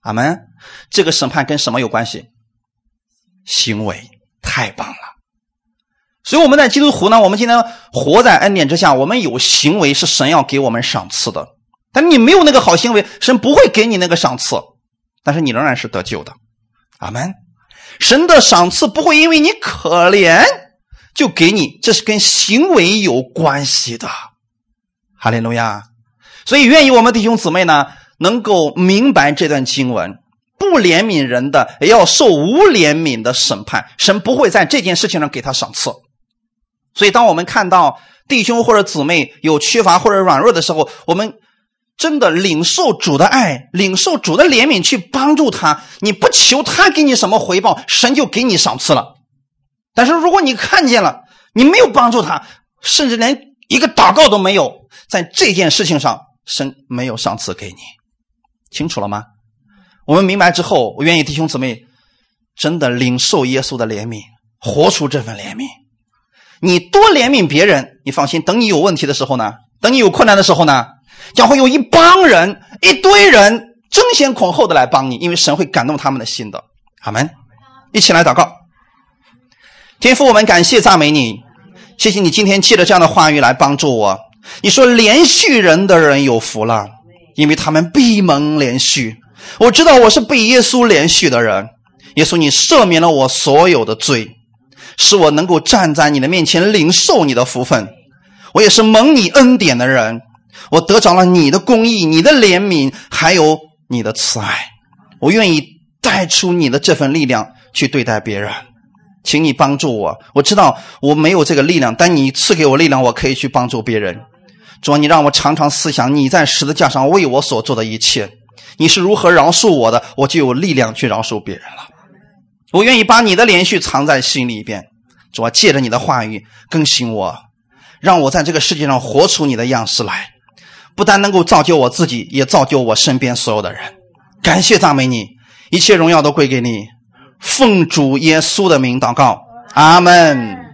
[0.00, 0.38] 阿门。
[0.90, 2.26] 这个审判跟什么有关系？
[3.44, 4.10] 行为
[4.42, 4.94] 太棒了。
[6.22, 11.48] 所以我们在基督徒呢，我们今天活在恩典之下，我们有行为是神要给我们赏赐的。
[11.92, 14.56] 但你没有那个好行为，神不会给你那个赏赐，
[15.22, 16.32] 但是你仍然是得救的。
[16.98, 17.34] 阿门。
[17.98, 20.44] 神的赏赐不会因为你可怜。
[21.12, 24.08] 就给你，这是跟行为有关系的，
[25.18, 25.82] 哈利路亚。
[26.46, 27.88] 所以愿意我们弟兄姊妹呢，
[28.20, 30.18] 能够明白这段经文，
[30.58, 33.86] 不怜悯人的，也要受无怜悯的审判。
[33.98, 35.90] 神不会在这件事情上给他赏赐。
[36.94, 37.98] 所以，当我们看到
[38.28, 41.34] 弟兄或者姊妹有缺乏或者软弱的时候，我们
[41.96, 45.82] 真的领受主的爱，领受主的怜悯，去帮助他。
[46.00, 49.14] 你不求他给你什么回报，神就给你赏赐了。
[49.94, 51.20] 但是如果你看见了，
[51.54, 52.46] 你没有帮助他，
[52.82, 54.72] 甚至连一个祷告都没有，
[55.08, 57.76] 在这件事情上，神没有赏赐给你，
[58.70, 59.24] 清楚了吗？
[60.06, 61.84] 我们明白之后，我愿意弟兄姊妹
[62.56, 64.20] 真的领受耶稣的怜悯，
[64.58, 65.64] 活出这份怜悯。
[66.60, 70.86] 你多怜悯别人，你放心，等你有问题的时候呢，等你有困难的时候呢，
[71.34, 76.64] 将会有一帮人、一堆人争先恐后的来帮你，因为神会感动他们的心的。
[77.02, 77.30] 阿门。
[77.92, 78.52] 一起来祷告。
[79.98, 81.40] 天父，我们感谢赞美你，
[81.98, 84.18] 谢谢你今天借着这样的话语来帮助我。
[84.62, 86.88] 你说连续人的人有福了，
[87.34, 89.16] 因为他们闭门连续。
[89.58, 91.68] 我知道我是被耶稣连续的人，
[92.16, 94.28] 耶稣你赦免了我所有的罪，
[94.96, 97.88] 使我能够站在你的面前领受你的福分。
[98.52, 100.20] 我也是蒙你恩典的人，
[100.70, 103.58] 我得着了你的公义、你的怜悯，还有
[103.88, 104.66] 你的慈爱。
[105.20, 105.62] 我愿意
[106.00, 108.52] 带出你的这份力量去对待别人。
[109.22, 114.18] 请你帮助我，我知道我没有这个力量，但你赐给我力量，我可以去帮助别人。
[114.82, 118.30] 主，你让我常常思想你在十字架上为我所做的一切，
[118.78, 121.88] 你是如何饶恕我的，我就有力量去饶恕别人了。
[122.72, 124.84] 我愿意把你的连续藏在心里边，
[125.32, 127.36] 主啊，借着你的话语更新我，
[128.00, 130.28] 让我在这个世界上活出你的样式来，
[130.94, 133.80] 不但能够造就我自己，也造就我身边所有的人。
[134.42, 135.28] 感谢赞美你，
[135.70, 136.86] 一切荣耀都归给你。
[137.38, 139.42] 奉主耶稣的名祷告，
[139.74, 140.59] 阿门。